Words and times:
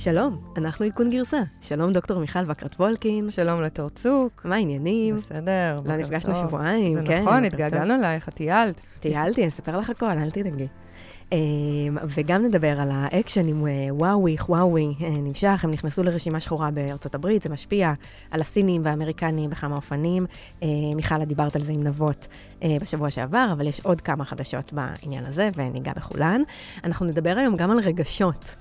שלום, 0.00 0.38
אנחנו 0.56 0.86
עדכון 0.86 1.10
גרסה. 1.10 1.42
שלום 1.60 1.92
דוקטור 1.92 2.20
מיכל 2.20 2.38
וקרט 2.46 2.74
וולקין. 2.74 3.30
שלום 3.30 3.62
לתור 3.62 3.88
צוק. 3.88 4.42
מה 4.44 4.54
העניינים? 4.54 5.16
בסדר. 5.16 5.80
לא 5.84 5.96
נפגשנו 5.96 6.34
שבועיים, 6.34 6.92
זה 6.92 7.06
כן. 7.06 7.22
נכון, 7.22 7.44
התגעגענו 7.44 7.94
אלייך, 7.94 8.28
את 8.28 8.34
טיילת. 8.34 8.80
טיילתי, 9.00 9.40
אני 9.40 9.48
אספר 9.48 9.78
לך 9.78 9.90
הכל, 9.90 10.06
אל 10.06 10.30
תדאגי. 10.30 10.66
וגם 12.08 12.44
נדבר 12.44 12.80
על 12.80 12.88
האקשן 12.92 13.48
עם 13.48 13.64
וואווי, 13.90 14.36
וואווי 14.48 14.94
נמשך, 15.00 15.60
הם 15.64 15.70
נכנסו 15.70 16.02
לרשימה 16.02 16.40
שחורה 16.40 16.70
בארצות 16.70 17.14
הברית, 17.14 17.42
זה 17.42 17.48
משפיע 17.48 17.92
על 18.30 18.40
הסינים 18.40 18.80
והאמריקנים 18.84 19.50
בכמה 19.50 19.76
אופנים. 19.76 20.26
מיכל, 20.96 21.24
דיברת 21.24 21.56
על 21.56 21.62
זה 21.62 21.72
עם 21.72 21.82
נבות 21.84 22.26
בשבוע 22.82 23.10
שעבר, 23.10 23.48
אבל 23.52 23.66
יש 23.66 23.80
עוד 23.80 24.00
כמה 24.00 24.24
חדשות 24.24 24.72
בעניין 24.72 25.24
הזה, 25.26 25.48
וניגע 25.56 25.92
בכולן. 25.96 26.42
אנחנו 26.84 27.06
נדבר 27.06 27.34
היום 27.38 27.56
גם 27.56 27.70
על 27.70 27.78
רגשות. 27.78 28.56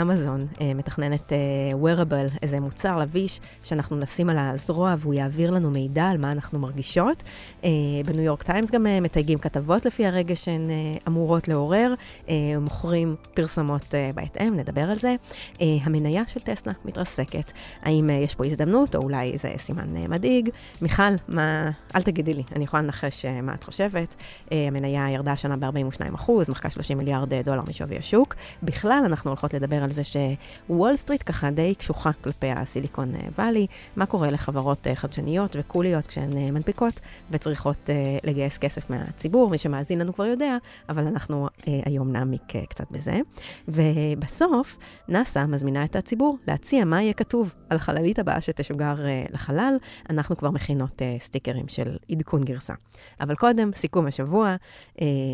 אמזון 0.00 0.46
מתכננת 0.74 1.32
wearable, 1.82 2.38
איזה 2.42 2.60
מוצר 2.60 2.96
לביש 2.96 3.40
שאנחנו 3.62 3.96
נשים 3.96 4.30
על 4.30 4.38
הזרוע 4.38 4.94
והוא 4.98 5.14
יעביר 5.14 5.50
לנו 5.50 5.70
מידע 5.70 6.04
על 6.04 6.18
מה 6.18 6.32
אנחנו 6.32 6.58
מרגישות. 6.58 7.22
בניו 8.06 8.22
יורק 8.22 8.42
טיימס 8.42 8.70
גם 8.70 8.86
מתייגים 9.02 9.38
כתבות 9.38 9.86
לפי 9.86 10.06
הרגע 10.06 10.36
שהן 10.36 10.70
אמורות 11.08 11.48
לעורר, 11.48 11.94
מוכרים 12.60 13.16
פרסומות 13.34 13.94
בהתאם, 14.14 14.56
נדבר 14.56 14.90
על 14.90 14.98
זה. 14.98 15.14
המניה 15.60 16.22
של 16.26 16.40
טסלה 16.40 16.72
מתרסקת. 16.84 17.52
האם 17.82 18.10
יש 18.10 18.34
פה 18.34 18.46
הזדמנות 18.46 18.94
או 18.94 19.02
אולי 19.02 19.38
זה 19.38 19.52
סימן 19.58 19.94
מדאיג? 20.08 20.48
מיכל, 20.82 21.02
מה... 21.28 21.70
אל 21.94 22.02
תגידי 22.02 22.34
לי, 22.34 22.42
אני 22.56 22.64
יכולה 22.64 22.82
לנחש 22.82 23.24
מה 23.42 23.54
את 23.54 23.64
חושבת. 23.64 24.14
המניה 24.50 25.10
ירדה 25.10 25.32
השנה 25.32 25.56
ב-42%, 25.56 26.30
מחקה 26.48 26.70
30 26.70 26.98
מיליארד 26.98 27.34
דולר 27.34 27.62
משווי 27.68 27.96
השוק. 27.96 28.34
בכלל, 28.62 29.02
אנחנו 29.04 29.27
הולכות 29.28 29.54
לדבר 29.54 29.82
על 29.82 29.92
זה 29.92 30.02
שוול 30.04 30.96
סטריט 30.96 31.22
ככה 31.26 31.50
די 31.50 31.74
קשוחה 31.74 32.10
כלפי 32.12 32.50
הסיליקון 32.50 33.12
וואלי, 33.38 33.66
מה 33.96 34.06
קורה 34.06 34.30
לחברות 34.30 34.86
חדשניות 34.94 35.56
וקוליות 35.58 36.06
כשהן 36.06 36.54
מנפיקות 36.54 37.00
וצריכות 37.30 37.90
לגייס 38.24 38.58
כסף 38.58 38.90
מהציבור, 38.90 39.50
מי 39.50 39.58
שמאזין 39.58 39.98
לנו 39.98 40.14
כבר 40.14 40.24
יודע, 40.24 40.56
אבל 40.88 41.06
אנחנו 41.06 41.48
היום 41.66 42.12
נעמיק 42.12 42.52
קצת 42.68 42.92
בזה. 42.92 43.18
ובסוף, 43.68 44.78
נאס"א 45.08 45.46
מזמינה 45.46 45.84
את 45.84 45.96
הציבור 45.96 46.38
להציע 46.48 46.84
מה 46.84 47.02
יהיה 47.02 47.12
כתוב 47.12 47.54
על 47.70 47.78
חללית 47.78 48.18
הבאה 48.18 48.40
שתשוגר 48.40 48.96
לחלל. 49.32 49.76
אנחנו 50.10 50.36
כבר 50.36 50.50
מכינות 50.50 51.02
סטיקרים 51.18 51.68
של 51.68 51.96
עדכון 52.10 52.44
גרסה. 52.44 52.74
אבל 53.20 53.34
קודם, 53.34 53.70
סיכום 53.74 54.06
השבוע, 54.06 54.56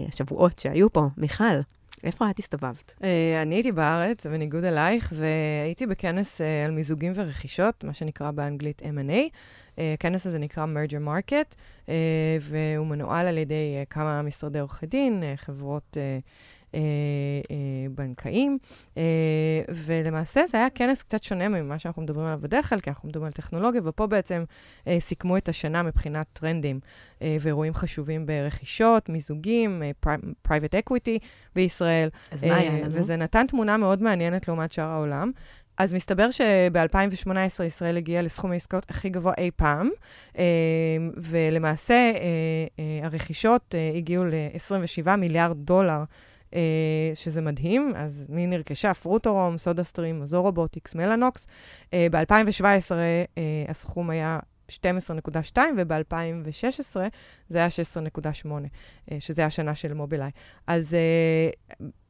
השבועות 0.08 0.58
שהיו 0.58 0.92
פה. 0.92 1.08
מיכל, 1.16 1.44
איפה 2.04 2.30
את 2.30 2.38
הסתובבת? 2.38 2.92
Uh, 2.98 3.02
אני 3.42 3.54
הייתי 3.54 3.72
בארץ, 3.72 4.26
בניגוד 4.26 4.64
אלייך, 4.64 5.12
והייתי 5.16 5.86
בכנס 5.86 6.40
uh, 6.40 6.44
על 6.64 6.70
מיזוגים 6.70 7.12
ורכישות, 7.16 7.84
מה 7.84 7.94
שנקרא 7.94 8.30
באנגלית 8.30 8.82
M&A. 8.82 9.30
Uh, 9.76 9.80
הכנס 9.94 10.26
הזה 10.26 10.38
נקרא 10.38 10.64
Merger 10.64 11.06
Market, 11.08 11.54
והוא 12.40 12.86
מנוהל 12.86 13.26
על 13.26 13.38
ידי 13.38 13.84
כמה 13.90 14.22
משרדי 14.22 14.58
עורכי 14.58 14.86
דין, 14.86 15.22
חברות... 15.36 15.96
אה, 16.74 16.80
אה, 17.50 17.56
בנקאים, 17.94 18.58
אה, 18.96 19.02
ולמעשה 19.68 20.46
זה 20.46 20.56
היה 20.56 20.70
כנס 20.70 21.02
קצת 21.02 21.22
שונה 21.22 21.48
ממה 21.48 21.78
שאנחנו 21.78 22.02
מדברים 22.02 22.26
עליו 22.26 22.38
בדרך 22.42 22.68
כלל, 22.68 22.80
כי 22.80 22.90
אנחנו 22.90 23.08
מדברים 23.08 23.26
על 23.26 23.32
טכנולוגיה, 23.32 23.80
ופה 23.84 24.06
בעצם 24.06 24.44
אה, 24.86 24.96
סיכמו 25.00 25.36
את 25.36 25.48
השנה 25.48 25.82
מבחינת 25.82 26.26
טרנדים 26.32 26.80
אה, 27.22 27.36
ואירועים 27.40 27.74
חשובים 27.74 28.26
ברכישות, 28.26 29.08
מיזוגים, 29.08 29.82
אה, 29.82 30.16
private 30.48 30.90
equity 30.90 31.18
בישראל. 31.54 32.08
אז 32.30 32.44
מה 32.44 32.56
היה 32.56 32.72
לנו? 32.72 32.86
וזה 32.90 33.16
נתן 33.16 33.46
תמונה 33.46 33.76
מאוד 33.76 34.02
מעניינת 34.02 34.48
לעומת 34.48 34.72
שאר 34.72 34.88
העולם. 34.88 35.30
אז 35.78 35.94
מסתבר 35.94 36.30
שב-2018 36.30 37.62
ישראל 37.66 37.96
הגיעה 37.96 38.22
לסכום 38.22 38.52
העסקאות 38.52 38.90
הכי 38.90 39.08
גבוה 39.08 39.32
אי 39.38 39.50
פעם, 39.56 39.90
ולמעשה 41.16 42.12
הרכישות 43.02 43.74
הגיעו 43.96 44.24
ל-27 44.24 45.16
מיליארד 45.16 45.56
דולר. 45.56 46.02
שזה 47.14 47.40
מדהים, 47.40 47.92
אז 47.96 48.26
מי 48.28 48.46
נרכשה? 48.46 48.94
פרוטורום, 48.94 49.58
סודה 49.58 49.84
סטרים, 49.84 50.20
מזור 50.20 50.46
רובוטיקס, 50.46 50.94
מלאנוקס. 50.94 51.46
ב-2017 51.92 52.92
הסכום 53.68 54.10
היה 54.10 54.38
12.2, 54.70 55.58
וב-2016 55.76 56.96
זה 57.48 57.58
היה 57.58 57.68
16.8, 57.68 58.48
שזה 59.18 59.46
השנה 59.46 59.74
של 59.74 59.94
מובילאיי. 59.94 60.30
אז 60.66 60.96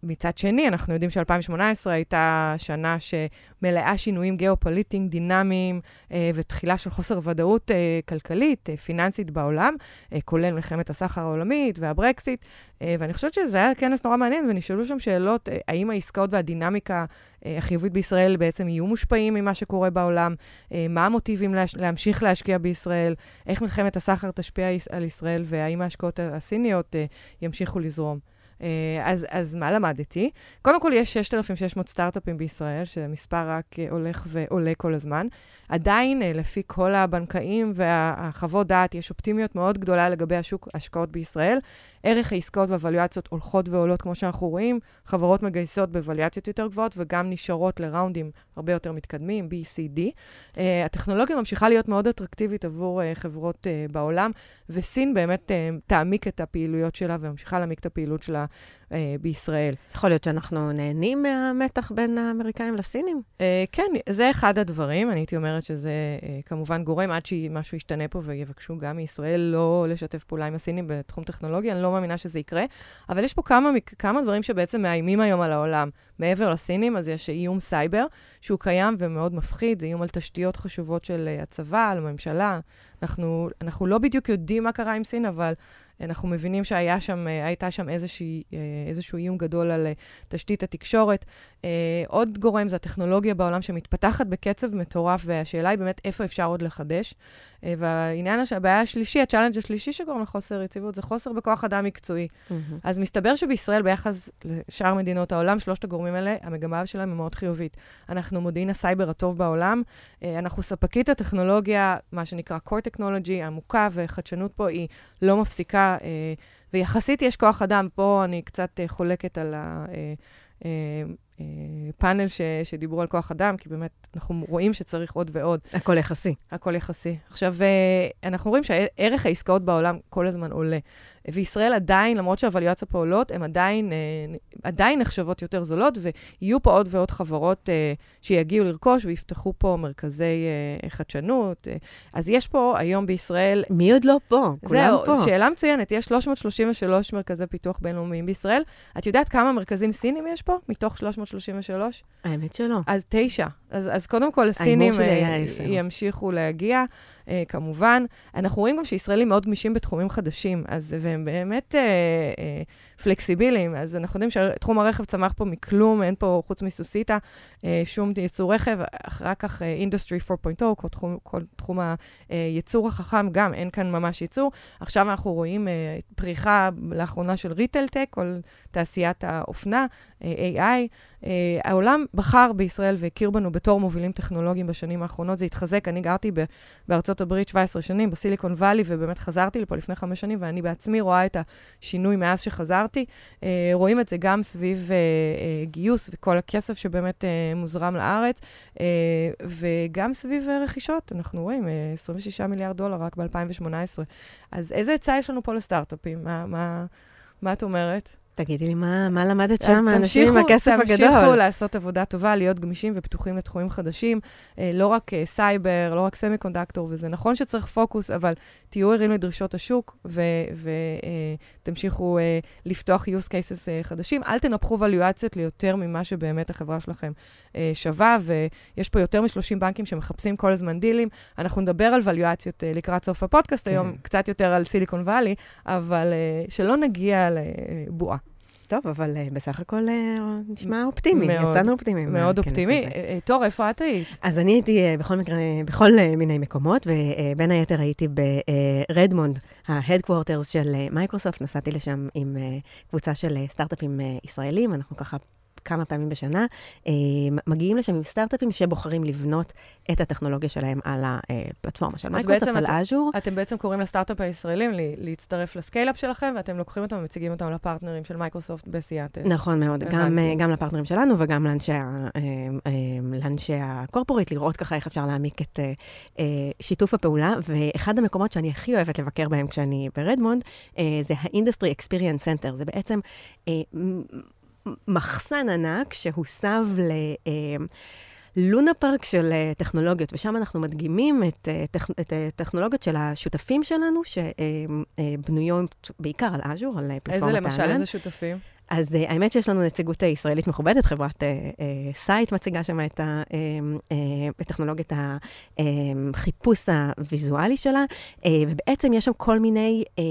מצד 0.06 0.38
שני, 0.38 0.68
אנחנו 0.68 0.92
יודעים 0.92 1.10
ש-2018 1.10 1.52
הייתה 1.90 2.54
שנה 2.58 2.96
שמלאה 3.00 3.98
שינויים 3.98 4.36
גיאופוליטיים, 4.36 5.08
דינמיים, 5.08 5.80
אה, 6.12 6.30
ותחילה 6.34 6.76
של 6.78 6.90
חוסר 6.90 7.20
ודאות 7.24 7.70
אה, 7.70 7.76
כלכלית, 8.08 8.70
אה, 8.70 8.76
פיננסית 8.76 9.30
בעולם, 9.30 9.74
אה, 10.12 10.18
כולל 10.24 10.52
מלחמת 10.52 10.90
הסחר 10.90 11.20
העולמית 11.20 11.78
והברקסיט, 11.78 12.40
אה, 12.82 12.96
ואני 12.98 13.14
חושבת 13.14 13.34
שזה 13.34 13.56
היה 13.56 13.74
כנס 13.74 14.04
נורא 14.04 14.16
מעניין, 14.16 14.46
ונשאלו 14.50 14.86
שם 14.86 14.98
שאלות, 14.98 15.48
אה, 15.48 15.58
האם 15.68 15.90
העסקאות 15.90 16.30
והדינמיקה 16.32 17.04
אה, 17.46 17.58
החיובית 17.58 17.92
בישראל 17.92 18.36
בעצם 18.36 18.68
יהיו 18.68 18.86
מושפעים 18.86 19.34
ממה 19.34 19.54
שקורה 19.54 19.90
בעולם, 19.90 20.34
אה, 20.72 20.86
מה 20.88 21.06
המוטיבים 21.06 21.54
להש- 21.54 21.76
להמשיך 21.76 22.22
להשקיע 22.22 22.58
בישראל, 22.58 23.14
איך 23.46 23.62
מלחמת 23.62 23.96
הסחר 23.96 24.30
תשפיע 24.30 24.66
על 24.90 25.04
ישראל, 25.04 25.42
והאם 25.46 25.82
ההשקעות 25.82 26.20
הסיניות 26.22 26.96
אה, 26.96 27.04
ימשיכו 27.42 27.78
לזרום. 27.78 28.33
אז, 29.02 29.26
אז 29.30 29.54
מה 29.54 29.72
למדתי? 29.72 30.30
קודם 30.62 30.80
כל, 30.80 30.90
יש 30.94 31.12
6,600 31.12 31.88
סטארט-אפים 31.88 32.36
בישראל, 32.36 32.84
שמספר 32.84 33.48
רק 33.48 33.76
הולך 33.90 34.26
ועולה 34.28 34.72
כל 34.74 34.94
הזמן. 34.94 35.26
עדיין, 35.68 36.22
לפי 36.34 36.62
כל 36.66 36.94
הבנקאים 36.94 37.72
והחוות 37.74 38.66
דעת, 38.66 38.94
יש 38.94 39.10
אופטימיות 39.10 39.54
מאוד 39.54 39.78
גדולה 39.78 40.08
לגבי 40.08 40.36
השוק 40.36 40.68
ההשקעות 40.74 41.10
בישראל. 41.10 41.58
ערך 42.02 42.32
העסקאות 42.32 42.70
והווליואציות 42.70 43.28
הולכות 43.30 43.68
ועולות, 43.68 44.02
כמו 44.02 44.14
שאנחנו 44.14 44.48
רואים. 44.48 44.80
חברות 45.04 45.42
מגייסות 45.42 45.92
בווליואציות 45.92 46.48
יותר 46.48 46.66
גבוהות 46.66 46.94
וגם 46.96 47.30
נשארות 47.30 47.80
לראונדים 47.80 48.30
הרבה 48.56 48.72
יותר 48.72 48.92
מתקדמים, 48.92 49.48
B, 49.50 49.52
C, 49.52 49.98
D. 49.98 50.00
Uh, 50.54 50.58
הטכנולוגיה 50.84 51.36
ממשיכה 51.36 51.68
להיות 51.68 51.88
מאוד 51.88 52.06
אטרקטיבית 52.06 52.64
עבור 52.64 53.02
uh, 53.02 53.04
חברות 53.14 53.66
uh, 53.66 53.92
בעולם, 53.92 54.30
וסין 54.70 55.14
באמת 55.14 55.50
uh, 55.50 55.80
תעמיק 55.86 56.28
את 56.28 56.40
הפעילויות 56.40 56.94
שלה 56.94 57.16
וממשיכה 57.20 57.58
להעמיק 57.58 57.78
את 57.78 57.86
הפעילות 57.86 58.22
שלה 58.22 58.46
uh, 58.94 59.20
בישראל. 59.20 59.74
יכול 59.94 60.10
להיות 60.10 60.24
שאנחנו 60.24 60.72
נהנים 60.72 61.22
מהמתח 61.22 61.92
בין 61.92 62.18
האמריקאים 62.18 62.74
לסינים? 62.74 63.22
Uh, 63.38 63.40
כן, 63.72 63.82
זה 64.08 64.30
אחד 64.30 64.58
הדברים. 64.58 65.10
אני 65.10 65.20
הייתי 65.20 65.36
אומרת 65.36 65.62
שזה 65.62 65.90
uh, 66.20 66.26
כמובן 66.46 66.84
גורם 66.84 67.10
עד 67.10 67.26
שמשהו 67.26 67.76
ישתנה 67.76 68.08
פה 68.08 68.20
ויבקשו 68.24 68.78
גם 68.78 68.96
מישראל 68.96 69.40
לא 69.40 69.86
לשתף 69.88 70.24
פעולה 70.24 70.46
עם 70.46 70.54
הסינים 70.54 70.84
בתחום 70.88 71.24
טכנולוגיה. 71.24 71.74
אני 71.74 71.82
לא 71.82 71.92
מאמינה 71.92 72.16
שזה 72.18 72.38
יקרה, 72.38 72.64
אבל 73.08 73.24
יש 73.24 73.34
פה 73.34 73.42
כמה, 73.42 73.70
כמה 73.98 74.22
דברים 74.22 74.42
שבעצם 74.42 74.82
מאיימים 74.82 75.20
היום 75.20 75.40
על 75.40 75.52
העולם. 75.52 75.90
מעבר 76.18 76.50
לסינים, 76.50 76.96
אז 76.96 77.08
יש 77.08 77.28
איום 77.28 77.60
סייבר, 77.60 78.06
שהוא 78.40 78.58
קיים 78.58 78.96
ומאוד 78.98 79.34
מפחיד, 79.34 79.80
זה 79.80 79.86
איום 79.86 80.02
על 80.02 80.08
תשתיות 80.08 80.56
חשובות 80.56 81.04
של 81.04 81.36
הצבא, 81.42 81.90
על 81.90 81.98
הממשלה. 81.98 82.60
אנחנו, 83.02 83.48
אנחנו 83.62 83.86
לא 83.86 83.98
בדיוק 83.98 84.28
יודעים 84.28 84.64
מה 84.64 84.72
קרה 84.72 84.92
עם 84.92 85.04
סין, 85.04 85.26
אבל 85.26 85.52
אנחנו 86.00 86.28
מבינים 86.28 86.64
שהייתה 86.64 87.00
שם, 87.00 87.26
שם 87.70 87.88
איזושהי, 87.88 88.42
איזשהו 88.88 89.18
איום 89.18 89.38
גדול 89.38 89.70
על 89.70 89.86
תשתית 90.28 90.62
התקשורת. 90.62 91.24
עוד 92.06 92.38
גורם 92.38 92.68
זה 92.68 92.76
הטכנולוגיה 92.76 93.34
בעולם 93.34 93.62
שמתפתחת 93.62 94.26
בקצב 94.26 94.74
מטורף, 94.74 95.22
והשאלה 95.24 95.68
היא 95.68 95.78
באמת 95.78 96.00
איפה 96.04 96.24
אפשר 96.24 96.44
עוד 96.44 96.62
לחדש. 96.62 97.14
והעניין, 97.62 98.40
הבעיה 98.56 98.80
השלישי, 98.80 99.20
ה 99.20 99.24
challenge 99.24 99.58
השלישי 99.58 99.92
שגורם 99.92 100.22
לחוסר 100.22 100.62
יציבות, 100.62 100.94
זה 100.94 101.02
חוסר 101.02 101.32
בכוח 101.32 101.64
אדם 101.64 101.84
מקצועי. 101.84 102.28
Mm-hmm. 102.28 102.52
אז 102.84 102.98
מסתבר 102.98 103.34
שבישראל, 103.34 103.82
ביחס 103.82 104.30
לשאר 104.44 104.94
מדינות 104.94 105.32
העולם, 105.32 105.58
שלושת 105.58 105.84
הגורמים 105.84 106.14
האלה, 106.14 106.36
המגמה 106.42 106.86
שלהם 106.86 107.08
היא 107.08 107.16
מאוד 107.16 107.34
חיובית. 107.34 107.76
אנחנו 108.08 108.40
מודיעין 108.40 108.70
הסייבר 108.70 109.10
הטוב 109.10 109.38
בעולם, 109.38 109.82
אנחנו 110.24 110.62
ספקית 110.62 111.08
הטכנולוגיה, 111.08 111.96
מה 112.12 112.24
שנקרא 112.24 112.58
core 112.68 112.90
technology, 112.90 113.44
עמוקה 113.46 113.88
וחדשנות 113.92 114.52
פה 114.52 114.68
היא 114.68 114.88
לא 115.22 115.36
מפסיקה, 115.36 115.83
ויחסית 116.74 117.22
יש 117.22 117.36
כוח 117.36 117.62
אדם. 117.62 117.88
פה 117.94 118.22
אני 118.24 118.42
קצת 118.42 118.80
חולקת 118.86 119.38
על 119.38 119.54
ה... 119.54 119.86
פאנל 121.98 122.28
ש, 122.28 122.40
שדיברו 122.64 123.00
על 123.00 123.06
כוח 123.06 123.30
אדם, 123.30 123.56
כי 123.56 123.68
באמת 123.68 123.90
אנחנו 124.14 124.44
רואים 124.48 124.72
שצריך 124.72 125.12
עוד 125.12 125.30
ועוד. 125.34 125.60
הכל 125.72 125.96
יחסי. 125.98 126.34
הכל 126.50 126.74
יחסי. 126.74 127.16
עכשיו, 127.30 127.56
אנחנו 128.24 128.50
רואים 128.50 128.64
שערך 128.64 129.26
העסקאות 129.26 129.64
בעולם 129.64 129.98
כל 130.10 130.26
הזמן 130.26 130.52
עולה. 130.52 130.78
וישראל 131.32 131.72
עדיין, 131.72 132.16
למרות 132.16 132.38
שהוואליואציה 132.38 132.88
פה 132.88 132.98
עולות, 132.98 133.30
הן 133.30 133.42
עדיין, 133.42 133.92
אה, 133.92 134.36
עדיין 134.62 134.98
נחשבות 134.98 135.42
יותר 135.42 135.62
זולות, 135.62 135.98
ויהיו 136.40 136.62
פה 136.62 136.70
עוד 136.70 136.88
ועוד 136.90 137.10
חברות 137.10 137.68
אה, 137.68 137.92
שיגיעו 138.22 138.64
לרכוש 138.64 139.04
ויפתחו 139.04 139.52
פה 139.58 139.76
מרכזי 139.80 140.44
אה, 140.82 140.90
חדשנות. 140.90 141.68
אז 142.12 142.28
יש 142.28 142.48
פה 142.48 142.74
היום 142.78 143.06
בישראל... 143.06 143.64
מי 143.70 143.92
עוד 143.92 144.04
לא 144.04 144.16
פה? 144.28 144.54
כולם 144.64 144.80
זהו, 144.80 145.04
פה. 145.04 145.16
שאלה 145.24 145.50
מצוינת. 145.50 145.92
יש 145.92 146.04
333 146.04 147.12
מרכזי 147.12 147.46
פיתוח 147.46 147.78
בינלאומיים 147.82 148.26
בישראל. 148.26 148.62
את 148.98 149.06
יודעת 149.06 149.28
כמה 149.28 149.52
מרכזים 149.52 149.92
סינים 149.92 150.24
יש 150.32 150.42
פה, 150.42 150.56
מתוך 150.68 150.98
333? 150.98 152.04
האמת 152.24 152.54
שלא. 152.54 152.78
אז 152.86 153.06
תשע. 153.08 153.46
אז, 153.74 153.90
אז 153.92 154.06
קודם 154.06 154.32
כל, 154.32 154.48
הסינים 154.48 154.92
אה. 155.00 155.44
ימשיכו 155.64 156.30
להגיע, 156.30 156.84
אה, 157.28 157.42
כמובן. 157.48 158.04
אנחנו 158.34 158.60
רואים 158.60 158.76
גם 158.76 158.84
שישראלים 158.84 159.28
מאוד 159.28 159.46
גמישים 159.46 159.74
בתחומים 159.74 160.10
חדשים, 160.10 160.64
אז, 160.68 160.96
והם 161.00 161.24
באמת 161.24 161.74
אה, 161.74 161.80
אה, 162.38 162.62
פלקסיביליים. 163.02 163.74
אז 163.74 163.96
אנחנו 163.96 164.16
יודעים 164.16 164.30
שתחום 164.30 164.78
הרכב 164.78 165.04
צמח 165.04 165.32
פה 165.32 165.44
מכלום, 165.44 166.02
אין 166.02 166.14
פה, 166.18 166.42
חוץ 166.46 166.62
מסוסיתא, 166.62 167.18
אה, 167.64 167.82
שום 167.84 168.12
ייצור 168.16 168.54
רכב. 168.54 168.78
אחר 169.02 169.34
כך 169.34 169.62
אה, 169.62 169.72
industry 169.72 170.18
4.0, 170.18 170.74
כל 170.76 170.88
תחום, 170.88 171.18
כל 171.22 171.40
תחום 171.56 171.78
הייצור 172.28 172.88
החכם, 172.88 173.30
גם 173.32 173.54
אין 173.54 173.70
כאן 173.70 173.92
ממש 173.92 174.22
ייצור. 174.22 174.52
עכשיו 174.80 175.10
אנחנו 175.10 175.32
רואים 175.32 175.68
אה, 175.68 175.98
פריחה 176.16 176.70
לאחרונה 176.90 177.36
של 177.36 177.52
retail 177.52 177.88
tech, 177.88 178.06
כל 178.10 178.36
תעשיית 178.70 179.24
האופנה, 179.24 179.86
אה, 180.24 180.34
AI. 180.56 180.88
Uh, 181.24 181.26
העולם 181.64 182.04
בחר 182.14 182.52
בישראל 182.56 182.96
והכיר 182.98 183.30
בנו 183.30 183.52
בתור 183.52 183.80
מובילים 183.80 184.12
טכנולוגיים 184.12 184.66
בשנים 184.66 185.02
האחרונות. 185.02 185.38
זה 185.38 185.44
התחזק. 185.44 185.88
אני 185.88 186.00
גרתי 186.00 186.30
ב- 186.30 186.44
בארצות 186.88 187.20
הברית 187.20 187.48
17 187.48 187.82
שנים, 187.82 188.10
בסיליקון 188.10 188.52
וואלי, 188.52 188.82
ובאמת 188.86 189.18
חזרתי 189.18 189.60
לפה 189.60 189.76
לפני 189.76 189.94
חמש 189.94 190.20
שנים, 190.20 190.38
ואני 190.40 190.62
בעצמי 190.62 191.00
רואה 191.00 191.26
את 191.26 191.36
השינוי 191.80 192.16
מאז 192.16 192.40
שחזרתי. 192.40 193.04
Uh, 193.40 193.44
רואים 193.72 194.00
את 194.00 194.08
זה 194.08 194.16
גם 194.16 194.42
סביב 194.42 194.88
uh, 194.88 194.90
uh, 195.68 195.70
גיוס 195.70 196.10
וכל 196.12 196.36
הכסף 196.36 196.78
שבאמת 196.78 197.24
uh, 197.24 197.56
מוזרם 197.56 197.96
לארץ, 197.96 198.40
uh, 198.74 198.80
וגם 199.42 200.12
סביב 200.12 200.46
uh, 200.46 200.64
רכישות. 200.64 201.12
אנחנו 201.14 201.42
רואים 201.42 201.64
uh, 201.64 201.68
26 201.94 202.40
מיליארד 202.40 202.76
דולר 202.76 202.96
רק 202.96 203.16
ב-2018. 203.16 204.02
אז 204.52 204.72
איזה 204.72 204.94
עצה 204.94 205.18
יש 205.18 205.30
לנו 205.30 205.42
פה 205.42 205.54
לסטארט-אפים? 205.54 206.24
מה, 206.24 206.46
מה, 206.46 206.86
מה 207.42 207.52
את 207.52 207.62
אומרת? 207.62 208.23
תגידי 208.34 208.66
לי, 208.66 208.74
מה, 208.74 209.08
מה 209.08 209.24
למדת 209.24 209.62
שם, 209.62 209.88
האנשים 209.88 210.28
עם 210.28 210.36
הכסף 210.36 210.76
תמשיכו 210.80 211.04
הגדול? 211.04 211.36
לעשות 211.36 211.76
עבודה 211.76 212.04
טובה, 212.04 212.36
להיות 212.36 212.60
גמישים 212.60 212.92
ופתוחים 212.96 213.36
לתחומים 213.36 213.70
חדשים, 213.70 214.20
אה, 214.58 214.70
לא 214.74 214.86
רק 214.86 215.14
אה, 215.14 215.26
סייבר, 215.26 215.92
לא 215.94 216.00
רק 216.00 216.14
semiconductor, 216.14 216.88
וזה 216.90 217.08
נכון 217.08 217.34
שצריך 217.34 217.66
פוקוס, 217.66 218.10
אבל 218.10 218.32
תהיו 218.68 218.92
ערים 218.92 219.10
לדרישות 219.10 219.54
השוק 219.54 219.96
ותמשיכו 221.62 222.18
אה, 222.18 222.38
לפתוח 222.66 223.04
use 223.08 223.28
cases 223.28 223.68
חדשים. 223.82 224.22
אל 224.22 224.38
תנפחו 224.38 224.78
ולואציות 224.80 225.36
ליותר 225.36 225.76
ממה 225.76 226.04
שבאמת 226.04 226.50
החברה 226.50 226.80
שלכם 226.80 227.12
שווה, 227.74 228.18
ויש 228.20 228.88
פה 228.88 229.00
יותר 229.00 229.22
מ-30 229.22 229.58
בנקים 229.58 229.86
שמחפשים 229.86 230.36
כל 230.36 230.52
הזמן 230.52 230.80
דילים. 230.80 231.08
אנחנו 231.38 231.60
נדבר 231.60 231.84
על 231.84 232.00
ולואציות 232.04 232.64
אה, 232.64 232.72
לקראת 232.74 233.04
סוף 233.04 233.22
הפודקאסט 233.22 233.68
היום, 233.68 233.92
כן. 233.92 233.98
קצת 234.02 234.28
יותר 234.28 234.52
על 234.52 234.64
סיליקון 234.64 235.00
וואלי, 235.00 235.34
אבל 235.66 236.12
שלא 236.48 236.76
נגיע 236.76 237.28
לבועה. 237.30 238.23
טוב, 238.66 238.86
אבל 238.86 239.16
אה, 239.16 239.28
בסך 239.32 239.60
הכל 239.60 239.88
אה, 239.88 240.16
נשמע 240.48 240.84
אופטימי, 240.84 241.26
מאוד, 241.26 241.50
יצאנו 241.50 241.72
אופטימיים. 241.72 242.12
מאוד 242.12 242.38
אופטימי. 242.38 242.78
הזה. 242.78 242.88
אה, 242.94 243.18
תור, 243.24 243.44
איפה 243.44 243.70
את 243.70 243.80
היית? 243.80 244.18
אז 244.22 244.38
אני 244.38 244.52
הייתי 244.52 244.80
בכל 244.98 245.16
מקרה, 245.16 245.36
בכל 245.64 245.90
מיני 246.16 246.38
מקומות, 246.38 246.86
ובין 246.86 247.50
היתר 247.50 247.80
הייתי 247.80 248.08
ברדמונד, 248.08 249.38
ה 249.68 249.74
headquarters 249.74 250.48
של 250.48 250.74
מייקרוסופט, 250.90 251.42
נסעתי 251.42 251.70
לשם 251.70 252.08
עם 252.14 252.36
קבוצה 252.88 253.14
של 253.14 253.38
סטארט-אפים 253.48 254.00
ישראלים, 254.24 254.74
אנחנו 254.74 254.96
ככה 254.96 255.16
כמה 255.64 255.84
פעמים 255.84 256.08
בשנה, 256.08 256.46
אה, 256.86 256.92
מגיעים 257.46 257.76
לשם 257.76 257.94
עם 257.94 258.02
סטארט-אפים 258.02 258.50
שבוחרים 258.52 259.04
לבנות 259.04 259.52
את 259.92 260.00
הטכנולוגיה 260.00 260.48
שלהם 260.48 260.78
על 260.84 261.02
הפלטפורמה 261.04 261.98
של 261.98 262.08
מייקרוסופט, 262.08 262.48
על 262.56 262.64
את- 262.64 262.70
אז'ור. 262.70 263.10
אתם 263.16 263.34
בעצם 263.34 263.56
קוראים 263.56 263.80
לסטארט-אפ 263.80 264.20
הישראלים 264.20 264.70
לי- 264.70 264.94
להצטרף 264.98 265.56
ל 265.56 265.61
scale-up 265.61 265.96
שלכם, 265.98 266.34
ואתם 266.36 266.56
לוקחים 266.58 266.82
אותם 266.82 266.96
ומציגים 266.96 267.32
אותם 267.32 267.50
ל 267.50 267.55
partners 267.55 267.94
ים 267.94 268.04
של 268.04 268.16
מייקרוסופט 268.16 268.68
בסיאטל. 268.68 269.20
נכון 269.24 269.60
מאוד, 269.60 269.84
גם. 269.84 270.18
אה, 270.18 270.34
גם 270.38 270.50
ל 270.50 270.53
partners 270.53 270.78
ים 270.78 270.84
שלנו 270.84 271.14
וגם 271.18 271.44
לאנשי, 271.46 271.72
אה, 271.72 272.10
לאנשי 273.22 273.54
ה 273.60 273.66
corporate, 273.66 274.30
לראות 274.32 274.56
ככה 274.56 274.74
איך 274.76 274.86
אפשר 274.86 275.06
להעמיק 275.06 275.42
את 275.42 275.58
שיתוף 276.62 276.94
הפעולה. 276.94 277.34
ואחד 277.48 277.98
המקומות 277.98 278.32
שאני 278.32 278.50
הכי 278.50 278.74
אוהבת 278.74 278.98
לבקר 278.98 279.28
בהם 279.28 279.46
כשאני 279.46 279.88
ברדמונד, 279.96 280.42
זה 280.78 281.14
ה-Industry 281.20 281.66
Experience 281.82 282.24
Center. 282.24 282.54
זה 282.54 282.64
בעצם 282.64 283.00
מחסן 284.88 285.48
ענק 285.48 285.92
שהוסב 285.92 286.66
ל... 286.78 286.90
אה, 287.26 287.56
לונה 288.36 288.74
פארק 288.74 289.04
של 289.04 289.32
אה, 289.32 289.52
טכנולוגיות, 289.56 290.12
ושם 290.12 290.36
אנחנו 290.36 290.60
מדגימים 290.60 291.22
את, 291.28 291.48
אה, 291.48 291.64
טכ, 291.70 291.90
את 292.00 292.12
אה, 292.12 292.28
טכנולוגיות 292.36 292.82
של 292.82 292.96
השותפים 292.96 293.64
שלנו, 293.64 294.00
שבנויות 294.04 295.90
בעיקר 296.00 296.30
על 296.34 296.52
אז'ור, 296.52 296.78
על 296.78 296.90
פלטפורמת 297.02 297.26
הענן. 297.26 297.44
למשל, 297.44 297.62
איזה 297.62 297.86
שותפים? 297.86 298.38
אז 298.68 298.94
uh, 298.94 298.98
האמת 299.08 299.32
שיש 299.32 299.48
לנו 299.48 299.62
נציגות 299.62 300.02
ישראלית 300.02 300.46
מכובדת, 300.46 300.84
חברת 300.84 301.16
uh, 301.16 301.20
uh, 301.20 301.60
Syte 301.94 302.32
מציגה 302.32 302.64
שם 302.64 302.80
את, 302.80 303.00
טכנולוגיית 304.36 304.92
החיפוש 305.58 306.68
הוויזואלי 306.68 307.56
שלה, 307.56 307.84
ובעצם 308.48 308.92
יש 308.92 309.04
שם 309.04 309.12
כל 309.16 309.38
מיני... 309.38 309.84
Uh, 310.00 310.02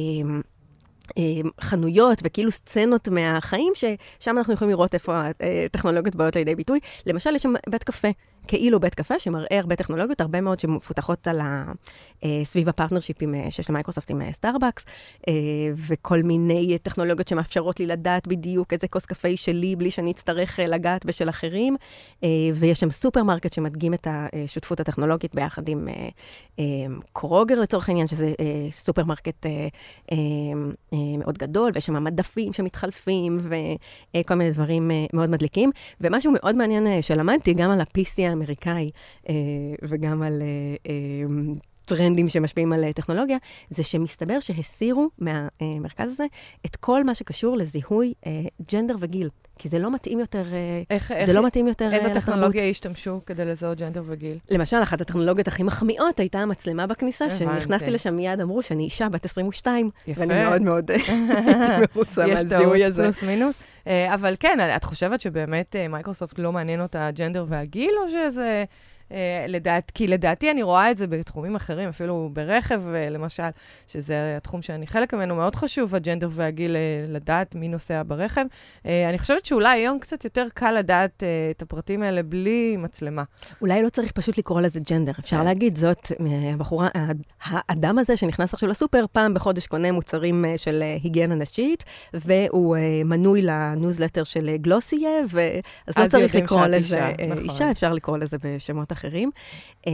חנויות 1.61 2.19
וכאילו 2.23 2.51
סצנות 2.51 3.07
מהחיים, 3.07 3.73
ששם 3.75 4.37
אנחנו 4.37 4.53
יכולים 4.53 4.69
לראות 4.71 4.93
איפה 4.93 5.21
הטכנולוגיות 5.65 6.15
באות 6.15 6.35
לידי 6.35 6.55
ביטוי. 6.55 6.79
למשל, 7.05 7.35
יש 7.35 7.43
שם 7.43 7.53
בית 7.69 7.83
קפה, 7.83 8.07
כאילו 8.47 8.79
בית 8.79 8.95
קפה, 8.95 9.19
שמראה 9.19 9.59
הרבה 9.59 9.75
טכנולוגיות, 9.75 10.21
הרבה 10.21 10.41
מאוד 10.41 10.59
שמפותחות 10.59 11.27
על 11.27 11.39
ה... 11.41 11.71
אה, 12.23 12.41
סביב 12.43 12.69
ה 12.69 12.74
partnership 12.74 13.26
ים 13.26 13.35
אה, 13.35 13.51
שיש 13.51 13.69
למייקרוסופט 13.69 14.11
עם 14.11 14.21
אה, 14.21 14.33
סטארבקס, 14.33 14.85
אה, 15.27 15.33
וכל 15.75 16.23
מיני 16.23 16.77
טכנולוגיות 16.77 17.27
שמאפשרות 17.27 17.79
לי 17.79 17.85
לדעת 17.85 18.27
בדיוק 18.27 18.73
איזה 18.73 18.87
כוס 18.87 19.05
קפה 19.05 19.27
היא 19.27 19.37
שלי, 19.37 19.75
בלי 19.75 19.91
שאני 19.91 20.11
אצטרך 20.11 20.59
אה, 20.59 20.65
לגעת 20.65 21.05
בשל 21.05 21.29
אחרים. 21.29 21.75
אה, 22.23 22.29
ויש 22.55 22.79
שם 22.79 22.91
סופרמרקט 22.91 23.53
שמדגים 23.53 23.93
את 23.93 24.07
השותפות 24.11 24.79
הטכנולוגית 24.79 25.35
ביחד 25.35 25.69
עם 25.69 25.87
אה, 25.87 26.09
אה, 26.59 26.63
קרוגר 27.13 27.59
לצורך 27.59 27.89
העניין, 27.89 28.07
שזה 28.07 28.33
אה, 28.39 28.67
סופרמרקט 28.71 29.45
אה, 29.45 29.67
אה, 30.11 30.17
אה, 30.93 30.97
מאוד 31.17 31.37
גדול, 31.37 31.71
ויש 31.73 31.85
שם 31.85 32.03
מדפים 32.03 32.53
שמתחלפים, 32.53 33.39
וכל 34.13 34.35
מיני 34.35 34.51
דברים 34.51 34.91
אה, 34.91 35.05
מאוד 35.13 35.29
מדליקים. 35.29 35.71
ומשהו 36.01 36.31
מאוד 36.35 36.55
מעניין 36.55 36.87
אה, 36.87 37.01
שלמדתי, 37.01 37.53
גם 37.53 37.71
על 37.71 37.81
ה-PC 37.81 38.32
האמריקאי, 38.33 38.91
אה, 39.29 39.33
וגם 39.81 40.21
על 40.21 40.41
אה, 40.41 40.91
אה, 40.91 41.53
טרנדים 41.85 42.29
שמשפיעים 42.29 42.73
על 42.73 42.91
טכנולוגיה, 42.91 43.37
זה 43.69 43.83
שמסתבר 43.83 44.39
שהסירו 44.39 45.09
מהמרכז 45.17 46.11
הזה 46.11 46.25
את 46.65 46.75
כל 46.75 47.03
מה 47.03 47.15
שקשור 47.15 47.57
לזיהוי 47.57 48.13
ג'נדר 48.71 48.95
וגיל. 48.99 49.29
כי 49.59 49.69
זה 49.69 49.79
לא 49.79 49.91
מתאים 49.91 50.19
יותר, 50.19 50.43
אה, 50.53 50.81
איך, 50.89 51.11
איך, 51.11 51.25
זה 51.25 51.33
לא 51.33 51.45
מתאים 51.45 51.67
יותר 51.67 51.89
אה, 51.91 51.95
איזה. 51.95 52.13
טכנולוגיה 52.13 52.69
השתמשו 52.69 53.21
כדי 53.25 53.45
לזהות 53.45 53.77
ג'נדר 53.77 54.03
וגיל? 54.05 54.37
למשל, 54.49 54.77
אחת 54.83 55.01
הטכנולוגיות 55.01 55.47
הכי 55.47 55.63
מחמיאות 55.63 56.19
הייתה 56.19 56.39
המצלמה 56.39 56.87
בכניסה. 56.87 57.29
שנכנסתי 57.29 57.91
לשם 57.91 58.15
מיד 58.15 58.39
אמרו 58.39 58.63
שאני 58.63 58.83
אישה 58.83 59.09
בת 59.09 59.25
22, 59.25 59.89
יפה. 60.07 60.21
ואני 60.21 60.43
מאוד 60.43 60.61
מאוד 60.61 60.91
הייתי 60.91 61.11
מרוצה 61.95 62.27
יש 62.27 62.39
טעות, 62.39 62.51
מהזיהוי 62.51 62.83
הזה. 62.83 63.03
פלוס 63.03 63.23
מינוס. 63.23 63.59
אה, 63.87 64.13
אבל 64.13 64.35
כן, 64.39 64.59
את 64.75 64.83
חושבת 64.83 65.21
שבאמת 65.21 65.75
אה, 65.75 65.87
מייקרוסופט 65.87 66.39
לא 66.39 66.51
מעניין 66.51 66.81
אותה 66.81 67.07
הג'נדר 67.07 67.45
והגיל, 67.49 67.91
או 68.03 68.09
שזה... 68.09 68.63
אה, 69.11 69.45
לדעת, 69.47 69.91
כי 69.91 70.07
לדעתי 70.07 70.51
אני 70.51 70.63
רואה 70.63 70.91
את 70.91 70.97
זה 70.97 71.07
בתחומים 71.07 71.55
אחרים, 71.55 71.89
אפילו 71.89 72.29
ברכב 72.33 72.81
אה, 72.93 73.09
למשל, 73.09 73.43
שזה 73.87 74.37
התחום 74.37 74.61
שאני 74.61 74.87
חלק 74.87 75.13
ממנו, 75.13 75.35
מאוד 75.35 75.55
חשוב, 75.55 75.95
הג'נדר 75.95 76.29
והגיל, 76.31 76.75
אה, 76.75 77.05
לדעת 77.07 77.55
מי 77.55 77.67
נוסע 77.67 78.01
ברכב. 78.07 78.45
אני 78.85 79.17
חושבת 79.17 79.45
שאולי 79.45 79.79
היום 79.79 79.99
קצת 79.99 80.23
יותר 80.23 80.47
קל 80.53 80.71
לדעת 80.71 81.23
את 81.51 81.61
הפרטים 81.61 82.03
האלה 82.03 82.23
בלי 82.23 82.77
מצלמה. 82.77 83.23
אולי 83.61 83.83
לא 83.83 83.89
צריך 83.89 84.11
פשוט 84.11 84.37
לקרוא 84.37 84.61
לזה 84.61 84.79
gender. 84.79 85.11
אפשר 85.19 85.37
כן. 85.37 85.43
להגיד, 85.43 85.77
זאת 85.77 86.11
הבחורה, 86.53 86.87
האדם 87.41 87.99
הזה 87.99 88.17
שנכנס 88.17 88.53
עכשיו 88.53 88.69
לסופר, 88.69 89.05
פעם 89.11 89.33
בחודש 89.33 89.67
קונה 89.67 89.91
מוצרים 89.91 90.45
של 90.57 90.83
היגיינה 91.03 91.35
נשית, 91.35 91.83
והוא 92.13 92.77
מנוי 93.05 93.41
לניוזלטר 93.41 94.23
של 94.23 94.55
Glossier. 94.55 95.09
אז 95.87 95.97
לא 95.97 96.07
צריך 96.07 96.35
לקרוא 96.35 96.65
לזה 96.65 96.77
אישה, 96.77 97.25
נכון. 97.27 97.43
אישה, 97.43 97.71
אפשר 97.71 97.93
לקרוא 97.93 98.17
לזה 98.17 98.37
בשמות 98.43 98.91
אחרים. 98.93 99.31
אה, 99.87 99.91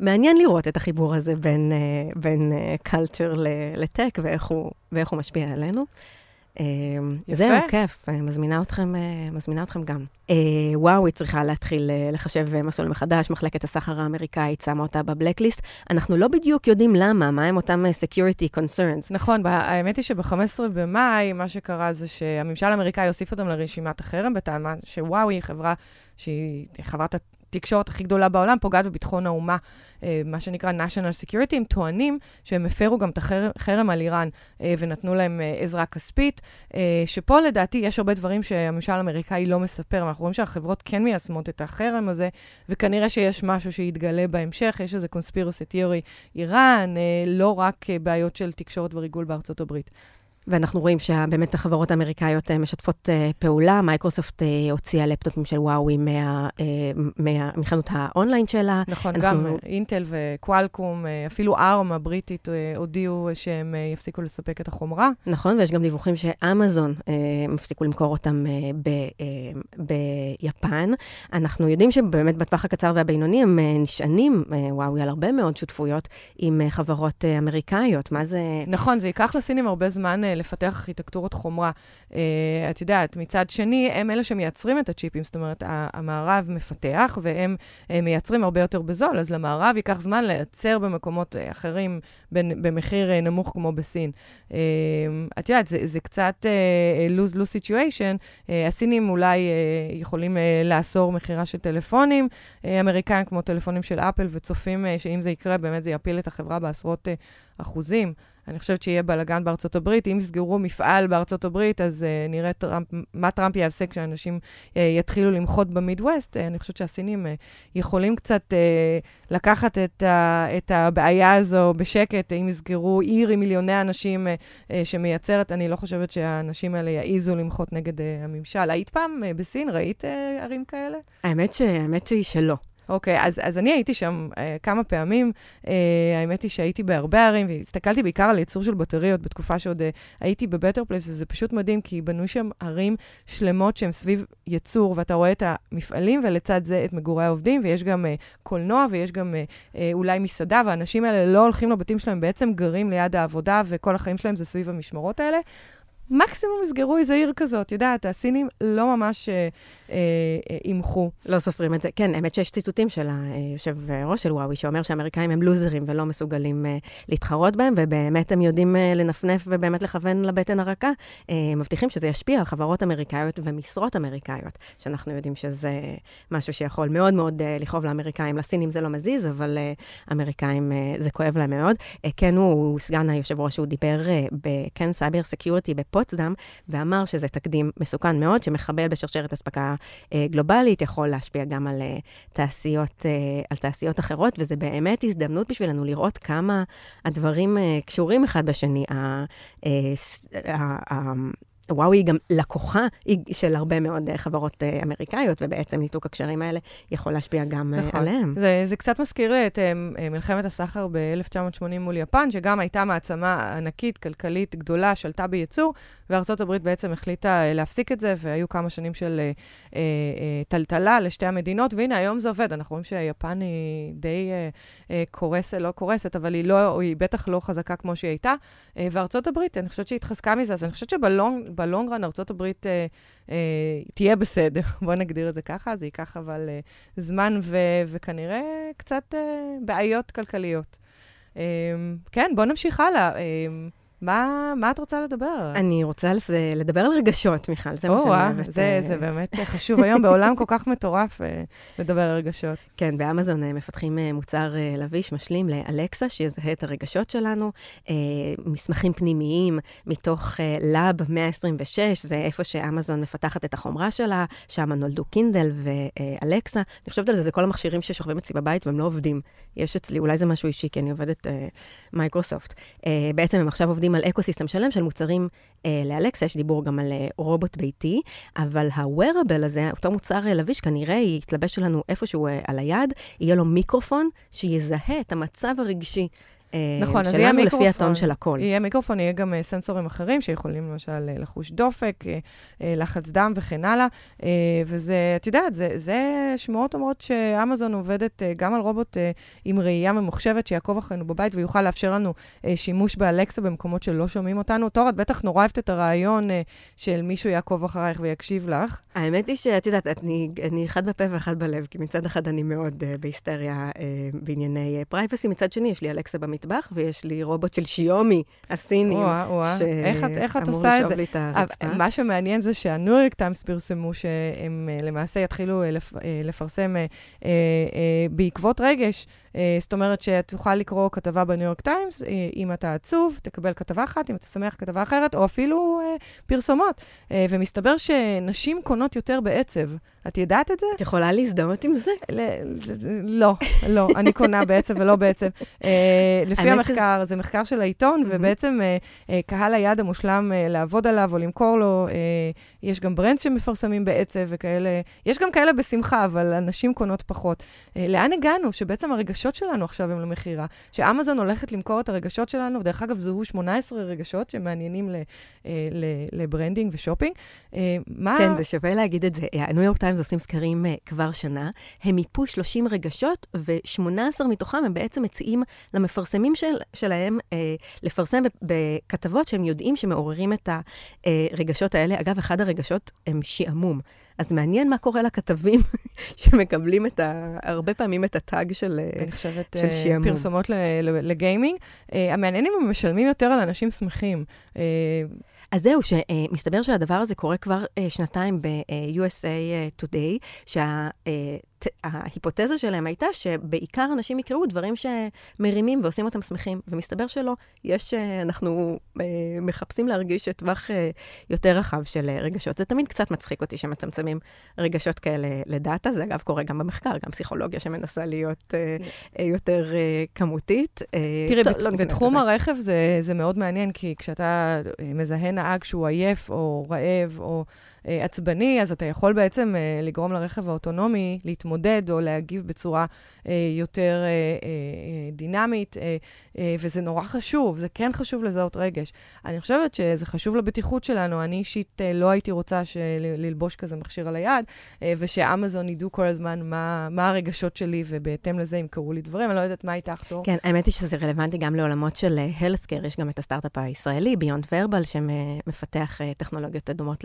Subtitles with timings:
[0.00, 3.34] מעניין לראות את החיבור הזה בין, אה, בין culture
[3.76, 5.84] ל tech ואיך הוא, ואיך הוא משפיע עלינו.
[7.28, 7.34] יפה.
[7.34, 8.94] זהו, כיף, מזמינה אתכם,
[9.32, 10.04] מזמינה אתכם גם.
[10.74, 15.62] וואו, היא צריכה להתחיל לחשב מסלול מחדש, מחלקת הסחר האמריקאית שמה אותה בבלקליסט.
[15.90, 19.06] אנחנו לא בדיוק יודעים למה, מה הם אותם security concerns.
[19.10, 24.74] נכון, האמת היא שב-15 במאי, מה שקרה זה שהממשל האמריקאי הוסיף אותם לרשימת החרם, בטענה
[24.84, 25.74] שוואו היא חברה
[26.16, 27.14] שהיא חברת
[27.56, 29.56] התקשורת הכי גדולה בעולם, פוגעת בביטחון האומה,
[30.02, 33.18] אה, מה שנקרא national security, הם טוענים שהם הפרו גם את
[33.56, 34.28] החרם על איראן
[34.60, 36.40] אה, ונתנו להם אה, עזרה כספית,
[37.06, 41.60] שפה לדעתי יש הרבה דברים שהממשל האמריקאי לא מספר, ואנחנו רואים שהחברות כן מיישמות את
[41.60, 42.28] החרם הזה,
[42.68, 46.00] וכנראה שיש משהו שיתגלה בהמשך, יש איזה קונספירוסי תיאורי
[46.36, 46.94] איראן,
[47.26, 49.90] לא רק בעיות של תקשורת וריגול בארצות הברית.
[50.48, 53.82] ואנחנו רואים שבאמת החברות האמריקאיות אה, משתפות אה, פעולה.
[53.82, 55.98] מייקרוסופט אה, הוציאה לפטופים של וואוי
[57.56, 58.82] מחנות האונליין שלה.
[58.88, 59.28] נכון, אנחנו...
[59.28, 65.10] גם אינטל וקוואלקום, אפילו ארם הבריטית הודיעו שהם יפסיקו לספק את החומרה.
[65.26, 66.94] נכון, ויש גם דיווחים שאמזון
[67.54, 68.44] הפסיקו למכור אותם
[68.82, 68.90] ב,
[69.76, 70.90] ביפן.
[71.32, 77.24] אנחנו יודעים שבאמת בטווח הקצר והבינוני הם נשענים, וואוי, על הרבה מאוד שותפויות עם חברות
[77.38, 78.12] אמריקאיות.
[78.12, 78.40] מה זה...
[78.66, 81.70] נכון, זה ייקח לסינים הרבה זמן לפתח ארכיטקטורות חומרה.
[82.10, 82.14] Uh,
[82.70, 87.92] את יודעת, מצד שני, הם אלה שמייצרים את הצ'יפים, זאת אומרת, המערב מפתח, והם uh,
[88.02, 92.00] מייצרים הרבה יותר בזול, אז למערב ייקח זמן לייצר במקומות uh, אחרים
[92.32, 94.10] במחיר נמוך כמו בסין.
[94.48, 94.52] Uh,
[95.38, 96.46] את יודעת, זה, זה קצת
[97.18, 98.16] lose-lose situation.
[98.46, 102.28] Uh, הסינים אולי uh, יכולים uh, לאסור מכירה של טלפונים
[102.62, 106.26] uh, אמריקאים, כמו טלפונים של אפל, וצופים uh, שאם זה יקרה, באמת זה יפיל את
[106.26, 107.10] החברה בעשרות uh,
[107.58, 108.14] אחוזים.
[108.48, 110.08] אני חושבת שיהיה בלאגן בארצות הברית.
[110.08, 114.38] אם יסגרו מפעל בארצות הברית, אז uh, נראה טראמפ, מה טראמפ יעשה כשאנשים
[114.74, 116.36] uh, יתחילו למחות במידווסט.
[116.36, 117.28] Uh, אני חושבת שהסינים uh,
[117.74, 123.80] יכולים קצת uh, לקחת את, ה, את הבעיה הזו בשקט, אם יסגרו עיר עם מיליוני
[123.80, 125.52] אנשים uh, uh, שמייצרת.
[125.52, 128.70] אני לא חושבת שהאנשים האלה יעיזו למחות נגד uh, הממשל.
[128.70, 129.70] היית פעם uh, בסין?
[129.70, 130.98] ראית uh, ערים כאלה?
[131.24, 131.60] האמת, ש...
[131.60, 132.56] האמת שהיא שלא.
[132.88, 135.32] אוקיי, אז, אז אני הייתי שם אה, כמה פעמים.
[135.68, 135.72] אה,
[136.20, 139.90] האמת היא שהייתי בהרבה ערים, והסתכלתי בעיקר על ייצור של בטריות בתקופה שעוד אה,
[140.20, 145.14] הייתי בבטר פלייס, וזה פשוט מדהים, כי בנו שם ערים שלמות שהן סביב ייצור, ואתה
[145.14, 149.44] רואה את המפעלים, ולצד זה את מגורי העובדים, ויש גם אה, קולנוע, ויש גם אה,
[149.76, 154.16] אה, אולי מסעדה, והאנשים האלה לא הולכים לבתים שלהם, בעצם גרים ליד העבודה, וכל החיים
[154.16, 155.38] שלהם זה סביב המשמרות האלה.
[156.10, 159.28] מקסימום יסגרו איזה עיר כזאת, יודעת, הסינים לא ממש
[160.64, 161.00] אימחו.
[161.00, 161.88] אה, אה, לא סופרים את זה.
[161.96, 166.66] כן, האמת שיש ציטוטים של היושב ראש של וואוי, שאומר שהאמריקאים הם לוזרים ולא מסוגלים
[166.66, 170.90] אה, להתחרות בהם, ובאמת הם יודעים אה, לנפנף ובאמת לכוון לבטן הרכה.
[171.30, 175.80] אה, מבטיחים שזה ישפיע על חברות אמריקאיות ומשרות אמריקאיות, שאנחנו יודעים שזה
[176.30, 178.36] משהו שיכול מאוד מאוד אה, לכאוב לאמריקאים.
[178.36, 179.72] לסינים זה לא מזיז, אבל אה,
[180.12, 181.76] אמריקאים אה, זה כואב להם מאוד.
[182.04, 186.34] אה, כן, הוא, סגן היושב ראש, הוא דיבר אה, בכן סייבר סקיורטי, בפוצדם,
[186.68, 189.74] ואמר שזה תקדים מסוכן מאוד, שמחבל בשרשרת אספקה
[190.12, 191.98] אה, גלובלית, יכול להשפיע גם על, אה,
[192.32, 196.64] תעשיות, אה, על תעשיות אחרות, וזה באמת הזדמנות בשבילנו לראות כמה
[197.04, 198.84] הדברים אה, קשורים אחד בשני.
[198.90, 199.24] ה,
[199.66, 199.94] אה,
[200.54, 201.12] ה, ה,
[201.70, 202.86] וואו היא גם לקוחה
[203.32, 207.80] של הרבה מאוד אה, חברות אה, אמריקאיות, ובעצם ניתוק הקשרים האלה יכול להשפיע גם אה,
[207.80, 208.00] נכון.
[208.00, 208.34] עליהם.
[208.36, 209.58] זה, זה קצת מזכיר את
[210.10, 215.74] מלחמת הסחר ב-1980 מול יפן, שגם הייתה מעצמה ענקית, כלכלית, גדולה, שלטה בייצור,
[216.10, 219.32] וארצות הברית בעצם החליטה להפסיק את זה, והיו כמה שנים של אה,
[219.74, 219.80] אה,
[220.48, 222.52] טלטלה לשתי המדינות, והנה, היום זה עובד.
[222.52, 224.48] אנחנו רואים שיפן היא די אה,
[224.90, 228.34] אה, קורסת, לא קורסת, אבל היא, לא, היא בטח לא חזקה כמו שהיא הייתה.
[228.78, 231.48] אה, וארצות הברית, אני חושבת שהיא התחזקה מזה, אז אני חושבת שבלונג...
[231.48, 232.86] בלונגרן ארצות הברית אה,
[233.30, 233.36] אה,
[233.94, 236.60] תהיה בסדר, בואו נגדיר את זה ככה, זה ייקח אבל אה,
[236.96, 238.42] זמן ו- וכנראה
[238.76, 239.20] קצת אה,
[239.64, 240.78] בעיות כלכליות.
[241.36, 241.42] אה,
[242.12, 243.12] כן, בואו נמשיך הלאה.
[244.02, 245.52] אה, מה, מה את רוצה לדבר?
[245.54, 248.52] אני רוצה לזה, לדבר על רגשות, מיכל, זה מה שאני אוהבת.
[248.52, 251.44] זה, זה באמת חשוב היום, בעולם כל כך מטורף אה,
[251.78, 252.58] לדבר על רגשות.
[252.76, 257.52] כן, באמזון אה, מפתחים אה, מוצר לביש משלים לאלקסה, שיזהה את הרגשות שלנו,
[258.46, 260.40] מסמכים פנימיים מתוך
[260.72, 266.60] Lab 126, זה איפה שאמזון מפתחת את החומרה שלה, שם נולדו קינדל ואלקסה.
[266.60, 269.20] אני חושבת על זה, זה כל המכשירים ששוכבים אצלי בבית והם לא עובדים.
[269.56, 271.26] יש אצלי, אולי זה משהו אישי, כי אני עובדת
[271.92, 272.54] מייקרוסופט.
[273.14, 275.28] בעצם הם עכשיו עובדים עובדים על ecosystem שלם של מוצרים
[275.66, 278.00] אה, לאלקסה, יש דיבור גם על אה, רובוט ביתי,
[278.36, 283.34] אבל ה-wearable הזה, אותו מוצר אה, לביש, כנראה יתלבש לנו איפשהו אה, על היד, יהיה
[283.34, 286.08] לו מיקרופון שיזהה את המצב הרגשי.
[286.56, 287.68] Uh, נכון, אז שלנו יהיה לפי מיקרופון.
[287.68, 288.40] הטון של הקול.
[288.40, 292.18] יהיה מיקרופון, יהיה גם אה, סנסורים אחרים שיכולים למשל אה, לחוש דופק, אה,
[292.62, 293.86] אה, לחץ דם וכן הלאה.
[294.22, 294.28] אה,
[294.66, 299.10] וזה, את יודעת, זה, זה שמועות אומרות שאמזון עובדת אה, גם על רובוט אה,
[299.44, 304.38] עם ראייה ממוחשבת שיעקוב אחרינו בבית ויוכל לאפשר לנו אה, שימוש באלקסה במקומות שלא שומעים
[304.38, 304.68] אותנו.
[304.68, 306.42] תור, את בטח נורא אוהבת את הרעיון אה,
[306.76, 308.80] של מישהו יעקוב אחרייך ויקשיב לך.
[308.94, 312.84] האמת היא שאת יודעת, אני, אני אחד בפה ואחד בלב, כי מצד אחד אני מאוד
[313.00, 313.70] בהיסטריה
[314.12, 319.26] בענייני privacy, מצד שני יש לי אלכסה במטבח, ויש לי רובוט של שיומי, הסיני, וואה,
[319.30, 319.58] וואה.
[319.84, 321.66] איך את- איך את שאמור לשאוב לי את הרצפה.
[321.78, 325.70] מה שמעניין זה שהניו יורק טיימס פרסמו שהם אה, למעשה יתחילו אה, אה,
[326.24, 326.76] לפרסם
[328.10, 329.06] בעקבות רגש.
[329.36, 333.84] אה, זאת אומרת שתוכל לקרוא כתבה בניו יורק טיימס, אה, אם אתה עצוב, תקבל כתבה
[333.84, 336.84] אחת, אם אתה שמח, כתבה אחרת, או אפילו אה, פרסומות.
[337.30, 339.68] ומסתבר שנשים קונות יותר בעצב.
[340.08, 340.66] את ידעת את זה?
[340.74, 341.90] את יכולה להזדהות עם זה?
[343.04, 343.32] לא,
[343.68, 345.26] לא, אני קונה בעצב ולא בעצב.
[346.26, 348.02] לפי המחקר, זה מחקר של העיתון.
[348.06, 348.60] ובעצם
[349.26, 351.86] קהל היעד המושלם לעבוד עליו או למכור לו,
[352.62, 357.42] יש גם ברנדס שמפרסמים בעצב וכאלה, יש גם כאלה בשמחה, אבל הנשים קונות פחות.
[357.76, 358.52] לאן הגענו?
[358.52, 363.24] שבעצם הרגשות שלנו עכשיו הם למכירה, שאמזון הולכת למכור את הרגשות שלנו, ודרך אגב, זוהו
[363.24, 364.90] 18 רגשות שמעניינים
[365.46, 365.52] אה,
[366.12, 367.12] ל branding ו shopping.
[367.54, 368.14] אה, מה...
[368.18, 369.26] כן, זה שווה להגיד את זה.
[369.32, 371.50] הניו יורק טיימס עושים סקרים אה, כבר שנה,
[371.82, 375.42] הם מיפו 30 רגשות, ו-18 מתוכם הם בעצם מציעים
[375.74, 380.48] למפרסמים של, שלהם אה, לפרסם בכתבות שהם יודעים שמעוררים את
[381.32, 382.00] הרגשות האלה.
[382.00, 383.80] אגב, אחד הרגשות הם שעמום.
[384.18, 385.60] אז מעניין מה קורה לכתבים
[386.16, 388.78] שמקבלים את ה, הרבה פעמים את הטאג של...
[388.78, 390.08] אה, אני חושבת, של אה, שעמום.
[390.08, 390.50] פרסומות
[390.82, 391.58] לגיימינג.
[391.94, 394.24] אה, המעניין אם הם משלמים יותר על אנשים שמחים.
[395.52, 400.18] אז זהו, שמסתבר שהדבר הזה קורה כבר שנתיים ב-USA Today,
[401.64, 407.34] שההיפותזה שלהם הייתה שבעיקר אנשים יקראו דברים שמרימים ועושים אותם שמחים, ומסתבר שלא.
[407.64, 409.04] יש, אה, אנחנו אה,
[409.42, 410.90] מחפשים להרגיש טווח אה,
[411.30, 412.56] יותר רחב של רגשות.
[412.58, 414.18] זה תמיד קצת מצחיק אותי שמצמצמים
[414.58, 418.54] רגשות כאלה לדאטה, זה אגב קורה גם במחקר, גם פסיכולוגיה שמנסה להיות
[419.18, 419.72] אה, יותר
[420.14, 420.80] כמותית.
[421.28, 422.16] תראי, בת- לא בתחום.
[422.16, 427.44] הרכב זה, זה מאוד מעניין, כי כשאתה מזהה נהג שהוא עייף או רעב או
[427.86, 432.86] עצבני, אז אתה יכול בעצם אה, לגרום לרכב האוטונומי להתמודד או להגיב בצורה אה,
[433.58, 435.96] יותר אה, אה, אה, דינמית, אה,
[436.38, 438.92] אה, וזה נורא חשוב, זה כן חשוב לזהות רגש.
[439.24, 441.24] אני חושבת שזה חשוב לבטיחות שלנו.
[441.24, 442.62] אני אישית לא הייתי רוצה
[443.18, 444.44] ללבוש כזה מכשיר על היד,
[444.98, 449.30] ושאמזון ידעו כל הזמן מה, מה הרגשות שלי, ובהתאם לזה ימכרו לי דברים.
[449.30, 450.24] אני לא יודעת מה איתך, תור.
[450.24, 454.46] כן, האמת היא שזה רלוונטי גם לעולמות של healthcare, יש גם את הסטארט-אפ הישראלי, ביונד
[454.52, 457.04] ורבל, שמפתח טכנולוגיות דומות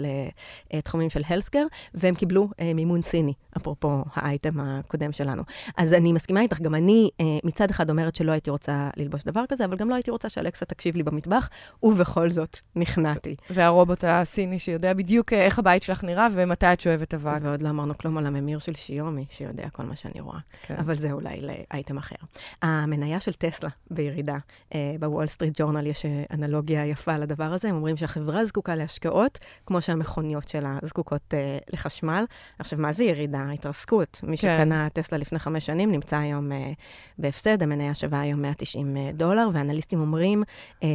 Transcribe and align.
לתחומים 0.73 1.09
של 1.09 1.21
healthcare, 1.21 1.89
והם 1.93 2.15
קיבלו 2.15 2.49
מימון 2.75 3.01
סיני, 3.01 3.33
אפרופו 3.57 4.03
האייטם 4.13 4.59
הקודם 4.59 5.11
שלנו. 5.11 5.43
אז 5.77 5.93
אני 5.93 6.10
מסכימה 6.13 6.41
איתך, 6.41 6.61
גם 6.61 6.75
אני 6.75 7.09
אה, 7.21 7.25
מצד 7.43 7.69
אחד 7.69 7.89
אומרת 7.89 8.15
שלא 8.15 8.31
הייתי 8.31 8.49
רוצה 8.49 8.89
ללבוש 8.97 9.23
דבר 9.23 9.43
כזה, 9.49 9.65
אבל 9.65 9.77
גם 9.77 9.89
לא 9.89 9.95
הייתי 9.95 10.11
רוצה 10.11 10.29
שאלכסה 10.29 10.65
תקשיב 10.65 10.95
לי 10.95 11.03
במטבח, 11.03 11.49
ובכל 11.83 12.29
זאת 12.29 12.57
נכנעתי. 12.75 13.35
והרובוט 13.49 14.03
הסיני 14.03 14.59
שיודע 14.59 14.93
בדיוק 14.93 15.33
אה, 15.33 15.45
איך 15.45 15.59
הבית 15.59 15.83
שלך 15.83 16.03
נראה 16.03 16.27
ומתי 16.31 16.73
את 16.73 16.79
שואבת 16.79 17.13
אבק. 17.13 17.39
ועוד 17.41 17.61
לא 17.61 17.69
אמרנו 17.69 17.97
כלום 17.97 18.17
על 18.17 18.25
הממיר 18.25 18.59
של 18.59 18.73
שיומי, 18.73 19.25
שיודע 19.29 19.69
כל 19.69 19.83
מה 19.83 19.95
שאני 19.95 20.21
רואה. 20.21 20.39
כן. 20.67 20.75
אבל 20.79 20.95
זה 20.95 21.11
אולי 21.11 21.41
לאייטם 21.41 21.97
אחר. 21.97 22.15
המניה 22.61 23.19
של 23.19 23.33
טסלה 23.33 23.69
בירידה, 23.91 24.37
אה, 24.75 24.95
בוול 24.99 25.27
סטריט 25.27 25.61
ג'ורנל 25.61 25.87
יש 25.87 26.05
אה, 26.05 26.23
אנלוגיה 26.33 26.85
יפה 26.85 27.17
לדבר 27.17 27.53
הזה, 27.53 27.69
הם 27.69 27.75
אומרים 27.75 27.97
שהחברה 27.97 28.45
זקוקה 28.45 28.75
להשקעות, 28.75 29.39
כמו 29.65 29.81
שהמכוניות 29.81 30.47
שלה 30.47 30.79
זקוקות 30.83 31.33
אה, 31.33 31.57
לחשמל. 31.73 32.25
עכשיו, 32.59 32.79
מה 32.79 32.93
זה 32.93 33.03
ירידה? 33.03 33.45
התרסקות. 33.53 34.21
מי 34.23 34.37
כן. 34.37 34.57
שקנה 34.57 34.89
טסלה 34.89 35.17
לפני 35.17 35.39
חמש 35.39 35.65
שנים 35.65 35.91
נמצא 36.01 36.17
היום 36.17 36.51
אה, 36.51 36.71
בהפסד, 37.17 37.63
המניה 37.63 37.95
שווה 37.95 38.21
היום 38.21 38.41
190 38.41 38.97
אה, 38.97 39.09
דולר, 39.13 39.49
ואנליסטים 39.53 39.99
אומרים 39.99 40.43
אה, 40.83 40.87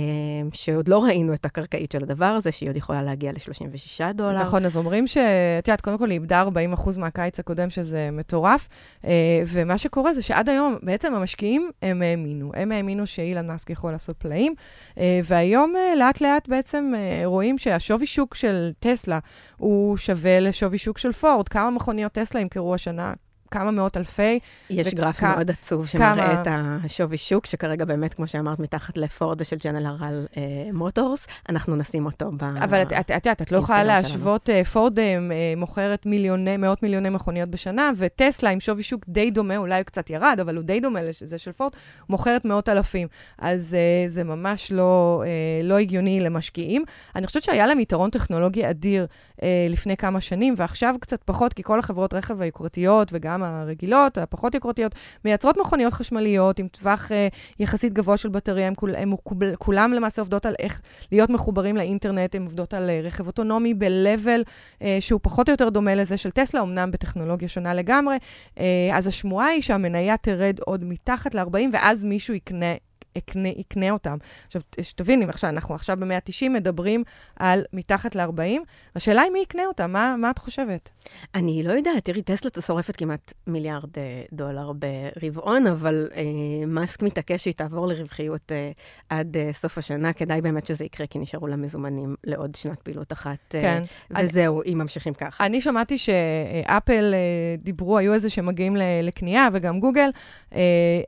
שעוד 0.53 0.89
לא 0.89 1.05
ראינו 1.05 1.35
את 1.35 1.45
הקרקעית 1.45 1.93
של 1.93 2.03
הדבר 2.03 2.25
הזה, 2.25 2.53
שהיא 2.53 2.69
עוד 2.69 2.77
יכולה 2.77 3.03
להגיע 3.03 3.33
ל-36 3.33 4.13
דולר. 4.13 4.43
נכון, 4.43 4.65
אז 4.65 4.77
אומרים 4.77 5.07
ש... 5.07 5.17
את 5.59 5.69
יודעת, 5.69 5.81
קודם 5.81 5.99
כל 5.99 6.11
היא 6.11 6.15
איבדה 6.15 6.45
40% 6.75 6.99
מהקיץ 6.99 7.41
הקודם, 7.41 7.71
שזה 7.71 8.09
מטורף, 8.13 8.69
אה, 9.05 9.43
ומה 9.47 9.79
שקורה 9.79 10.13
זה 10.13 10.23
שעד 10.23 10.49
היום, 10.49 10.77
בעצם 10.83 11.15
המשקיעים, 11.15 11.71
הם 11.83 12.03
האמינו. 12.03 12.51
הם 12.55 12.73
האמינו 12.73 13.07
שאילן 13.07 13.47
מאסק 13.47 13.71
יכול 13.71 13.93
לעשות 13.93 14.17
פלאים, 14.17 14.55
אה, 14.99 15.21
והיום 15.25 15.77
אה, 15.77 15.95
לאט-לאט 15.95 16.49
בעצם 16.49 16.93
אה, 16.97 17.23
רואים 17.25 17.59
שהשווי 17.59 18.07
שוק 18.07 18.35
של 18.35 18.71
טסלה 18.81 19.19
הוא 19.57 19.97
שווה 19.97 20.41
לשווי 20.41 20.79
שוק 20.79 20.99
של 20.99 21.13
פורד. 21.13 21.49
כמה 21.49 21.71
מכוניות 21.71 22.13
טסלה 22.13 22.41
ימכרו 22.41 22.75
השנה? 22.75 23.13
כמה 23.51 23.71
מאות 23.71 23.97
אלפי. 23.97 24.39
יש 24.71 24.87
וכ- 24.89 24.95
גרף 24.95 25.17
כ- 25.21 25.23
מאוד 25.23 25.51
עצוב 25.51 25.87
שמראה 25.87 26.15
כמה- 26.15 26.43
את 26.43 26.49
השווי 26.85 27.17
שוק, 27.17 27.47
שכרגע 27.47 27.85
באמת, 27.85 28.15
כמו 28.15 28.27
שאמרת, 28.27 28.59
מתחת 28.59 28.97
לפורד 28.97 29.41
ושל 29.41 29.57
ג'נרל 29.65 30.27
מוטורס, 30.73 31.27
אנחנו 31.49 31.77
נשים 31.77 32.07
אותו 32.07 32.31
ב... 32.37 32.43
אבל 32.45 32.83
את 32.83 32.93
את- 32.93 33.11
את 33.11 33.27
יודעת, 33.27 33.43
את 33.43 33.53
לא 33.53 33.59
יכולה 33.59 33.79
להשוות, 33.85 34.51
אה, 34.51 34.65
פורד 34.65 34.99
אה, 34.99 35.05
אה, 35.05 35.19
מוכרת 35.57 36.07
מיליוני, 36.07 36.57
מאות 36.57 36.83
מיליוני 36.83 37.09
מכוניות 37.11 37.49
בשנה, 37.49 37.91
וטסלה 37.97 38.51
עם 38.51 38.61
שווי 38.61 38.83
שוק 38.83 39.05
די 39.09 39.31
דומה, 39.31 39.57
אולי 39.57 39.75
הוא 39.77 39.83
קצת 39.85 40.11
ירד, 40.11 40.39
אבל 40.41 40.57
הוא 40.57 40.65
די 40.65 40.81
דומה 40.81 41.01
לזה 41.03 41.39
של 41.39 41.53
פורד, 41.53 41.73
מוכרת 42.09 42.45
מאות 42.45 42.69
אלפים. 42.69 43.09
אז 43.39 43.75
אה, 43.75 44.09
זה 44.09 44.25
ממש 44.25 44.73
לא, 44.73 45.23
אה, 45.27 45.31
לא 45.69 45.79
הגיוני 45.79 46.21
למשקיעים. 46.21 46.85
אני 47.17 47.27
חושבת 47.27 47.43
שהיה 47.43 47.67
להם 47.67 47.81
יתרון 47.81 48.11
טכנולוגי 48.11 48.71
אדיר 48.71 49.07
אה, 49.43 49.67
לפני 49.71 49.97
כמה 49.97 50.21
שנים, 50.21 50.55
ועכשיו 50.57 50.95
קצת 51.01 51.23
פחות, 51.25 51.53
כי 51.53 51.63
כל 51.63 51.79
החברות 51.79 52.15
רכב 52.15 52.41
היוקרתיות, 52.41 53.09
וגם 53.13 53.36
הרגילות, 53.43 54.19
הפחות 54.19 54.55
יוקרתיות, 54.55 54.95
מייצרות 55.25 55.57
מכוניות 55.57 55.93
חשמליות 55.93 56.59
עם 56.59 56.69
טווח 56.69 57.13
אה, 57.13 57.29
יחסית 57.61 57.93
גבוה 57.93 58.17
של 58.17 58.29
בטריה, 58.29 58.67
הם, 58.67 58.75
כול, 58.75 58.95
הם 58.97 59.15
כול- 59.25 59.57
כולם 59.59 59.93
למעשה 59.93 60.23
עובדות 60.23 60.47
על 60.47 60.55
איך 60.59 60.81
להיות 61.13 61.31
מחוברים 61.31 61.77
לאינטרנט, 61.77 62.35
הן 62.35 62.43
עובדות 62.43 62.75
על 62.75 62.91
אה, 62.91 63.01
רכב 63.03 63.27
אוטונומי 63.27 63.75
ב-level 63.75 64.43
אה, 64.83 64.97
שהוא 65.01 65.21
פחות 65.23 65.49
או 65.49 65.53
יותר 65.53 65.69
דומה 65.69 65.95
לזה 65.95 66.17
של 66.17 66.31
טסלה, 66.31 66.63
אמנם 66.63 66.91
בטכנולוגיה 66.91 67.49
שונה 67.49 67.75
לגמרי. 67.75 68.17
אה, 68.59 68.65
אז 68.93 69.07
השמועה 69.07 69.47
היא 69.47 69.63
שהמניה 69.63 70.17
תרד 70.17 70.59
עוד 70.61 70.85
מתחת 70.85 71.35
ל-40, 71.35 71.69
ואז 71.73 72.05
מישהו 72.05 72.35
יקנה 72.35 72.75
יקנה, 73.17 73.49
יקנה 73.49 73.91
אותם. 73.91 74.17
עכשיו, 74.47 74.63
שתביני, 74.81 75.25
עכשיו, 75.25 75.51
אנחנו 75.51 75.75
עכשיו 75.75 75.97
ב-190 76.01 76.49
מדברים 76.51 77.05
על 77.37 77.65
מתחת 77.73 78.15
ל-40, 78.15 78.61
השאלה 78.97 79.23
היא 79.23 79.33
מי 79.33 79.39
יקנה 79.39 79.67
אותם, 79.67 79.93
מה, 79.93 80.17
מה 80.19 80.31
את 80.31 80.39
חושבת? 80.39 80.91
אני 81.35 81.63
לא 81.63 81.73
יודעת, 81.73 82.05
תראי, 82.05 82.23
טסלה 82.23 82.63
שורפת 82.63 82.97
כמעט 82.97 83.33
מיליארד 83.47 83.99
אה, 83.99 84.23
דולר 84.33 84.73
ברבעון, 84.73 85.67
אבל 85.67 86.09
אה, 86.17 86.23
מאסק 86.67 87.03
מתעקש 87.03 87.43
שהיא 87.43 87.55
תעבור 87.55 87.87
לרווחיות 87.87 88.53
אה, 88.53 88.71
עד 89.09 89.37
אה, 89.37 89.53
סוף 89.53 89.79
השנה. 89.79 90.13
כדאי 90.13 90.41
באמת 90.41 90.67
שזה 90.67 90.85
יקרה, 90.85 91.07
כי 91.07 91.19
נשארו 91.19 91.47
לה 91.47 91.57
מזומנים 91.57 92.15
לעוד 92.25 92.55
שנת 92.55 92.81
פעילות 92.81 93.13
אחת. 93.13 93.55
אה, 93.55 93.61
כן. 93.61 93.83
וזהו, 94.11 94.63
אני, 94.63 94.73
אם 94.73 94.79
ממשיכים 94.79 95.15
ככה. 95.15 95.47
אני 95.47 95.61
שמעתי 95.61 95.99
שאפל 95.99 97.15
אה, 97.15 97.19
דיברו, 97.59 97.99
היו 97.99 98.15
איזה 98.15 98.31
שמגיעים 98.31 98.77
לקנייה, 99.03 99.49
וגם 99.53 99.81
גוגל. 99.81 100.11
אה, 100.55 100.61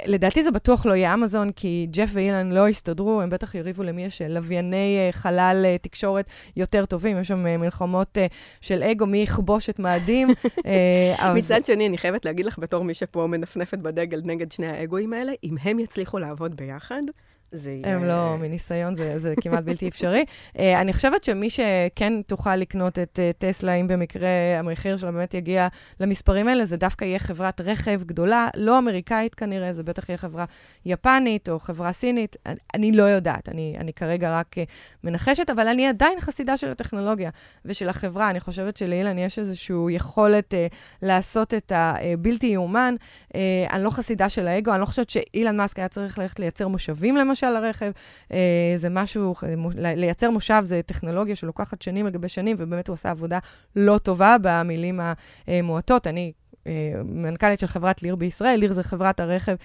לדעתי 0.07 0.43
זה 0.43 0.51
בטוח 0.51 0.87
לא 0.87 0.95
יהיה 0.95 1.15
אמזון, 1.15 1.53
כי 1.53 1.87
ג'ף 1.99 2.11
ואילן 2.13 2.53
לא 2.53 2.69
הסתדרו, 2.69 3.21
הם 3.21 3.31
בטח 3.31 3.55
יריבו 3.55 3.83
למי 3.83 4.05
יש 4.05 4.23
לווייני 4.23 4.99
אה, 4.99 5.13
חלל 5.13 5.63
אה, 5.65 5.79
תקשורת 5.79 6.31
יותר 6.57 6.87
טובים. 6.87 7.21
יש 7.21 7.29
שם 7.29 7.47
אה, 7.47 7.57
מלחמות 7.57 8.19
אה, 8.19 8.27
של 8.61 8.83
אגו, 8.83 9.07
מי 9.07 9.19
יכבוש 9.19 9.71
את 9.71 9.79
מאדים. 9.79 10.29
אה, 10.67 11.35
מצד 11.39 11.65
שני, 11.65 11.87
אני 11.87 11.99
חייבת 11.99 12.25
להגיד 12.25 12.47
לך, 12.47 12.59
בתור 12.59 12.85
מי 12.85 12.95
שפה 12.95 13.27
מנפנפת 13.27 13.79
בדגל 13.79 14.21
נגד 14.25 14.53
שני 14.53 14.67
האגואים 14.67 15.13
האלה, 15.13 15.33
אם 15.45 15.57
הם 15.63 15.79
יצליחו 15.79 16.19
לעבוד 16.19 16.57
ביחד, 16.57 17.03
זה 17.53 17.71
יהיה... 17.71 17.95
הם 17.95 18.05
לא, 18.05 18.37
מניסיון 18.39 18.95
זה, 18.95 19.19
זה 19.19 19.35
כמעט 19.41 19.65
בלתי 19.65 19.89
אפשרי. 19.89 20.25
uh, 20.55 20.59
אני 20.81 20.93
חושבת 20.93 21.25
שמי 21.25 21.51
שכן 21.51 22.23
תוכל 22.27 22.57
לקנות 22.57 22.99
את 22.99 23.19
uh, 23.19 23.39
טסלה, 23.39 23.75
אם 23.75 23.89
במקרה 23.89 24.29
המחיר 24.59 24.97
שלה 24.97 25.13
באמת 25.13 25.35
יגיע 25.35 25.69
למספרים 26.01 26.49
האלה, 26.49 26.65
זה 26.65 26.77
דווקא 26.77 27.05
יהיה 27.05 27.19
חברת 27.19 27.61
רכב 27.61 28.01
גדולה, 28.07 28.49
לא 28.57 28.79
אמריקאית 28.79 29.35
כנראה, 29.35 29.73
זה 29.73 29.83
בטח 29.83 30.09
יהיה 30.09 30.19
חברה 30.19 30.45
יפנית 30.87 31.49
או 31.49 31.59
חברה 31.59 31.93
סינית. 31.93 32.37
אני, 32.47 32.57
אני 32.75 32.93
לא 32.93 33.03
יודעת, 33.03 33.49
אני, 33.49 33.77
אני 33.79 33.93
כרגע 33.93 34.39
רק 34.39 34.55
uh, 34.59 34.61
מנחשת, 35.05 35.51
אבל 35.51 35.69
אני 35.69 35.87
עדיין 35.87 36.21
חסידה 36.21 36.57
של 36.57 36.71
הטכנולוגיה 36.71 37.31
ושל 37.65 37.89
החברה. 37.89 38.31
אני 38.31 38.41
חושבת 38.41 38.77
שלאילן 38.77 39.19
יש 39.19 39.39
איזושהי 39.39 39.77
יכולת 39.91 40.55
uh, 40.55 40.75
לעשות 41.03 41.55
את 41.55 41.73
הבלתי 41.75 42.47
יאומן. 42.47 42.95
Uh, 43.29 43.37
אני 43.71 43.85
לא 43.85 43.91
חסידה 43.91 44.29
של 44.29 44.49
האגו, 44.49 44.73
אני 44.73 44.81
לא 44.81 44.87
חושבת 44.87 45.11
שאילן 45.11 45.57
מאסק 45.57 45.79
היה 45.79 45.89
צריך 45.89 46.19
ללכת 46.19 46.41
לייצר 46.41 46.69
מושבים, 46.69 47.17
למשל. 47.17 47.38
למשל 47.43 47.61
לרכב, 47.61 47.91
אה, 48.33 48.73
זה 48.77 48.89
משהו, 48.89 49.35
לייצר 49.77 50.31
מושב 50.31 50.61
זה 50.65 50.81
טכנולוגיה 50.87 51.37
שלוקחת 51.37 51.83
שנים 51.83 52.07
לגבי 52.07 52.29
שנים, 52.29 52.57
ובאמת 52.59 52.89
הוא 52.89 52.95
עשה 52.95 53.11
עבודה 53.11 53.39
לא 53.77 53.99
טובה 53.99 54.37
במילים 54.43 55.01
המועטות. 55.47 56.07
אני 56.07 56.33
אה, 56.67 56.73
מנכ"לית 57.05 57.61
של 57.61 57.67
חברת 57.67 58.03
ליר 58.03 58.17
בישראל, 58.17 58.61
ליר 58.61 58.73
זה 58.73 58.83
חברת 58.83 59.21
הרכב 59.21 59.57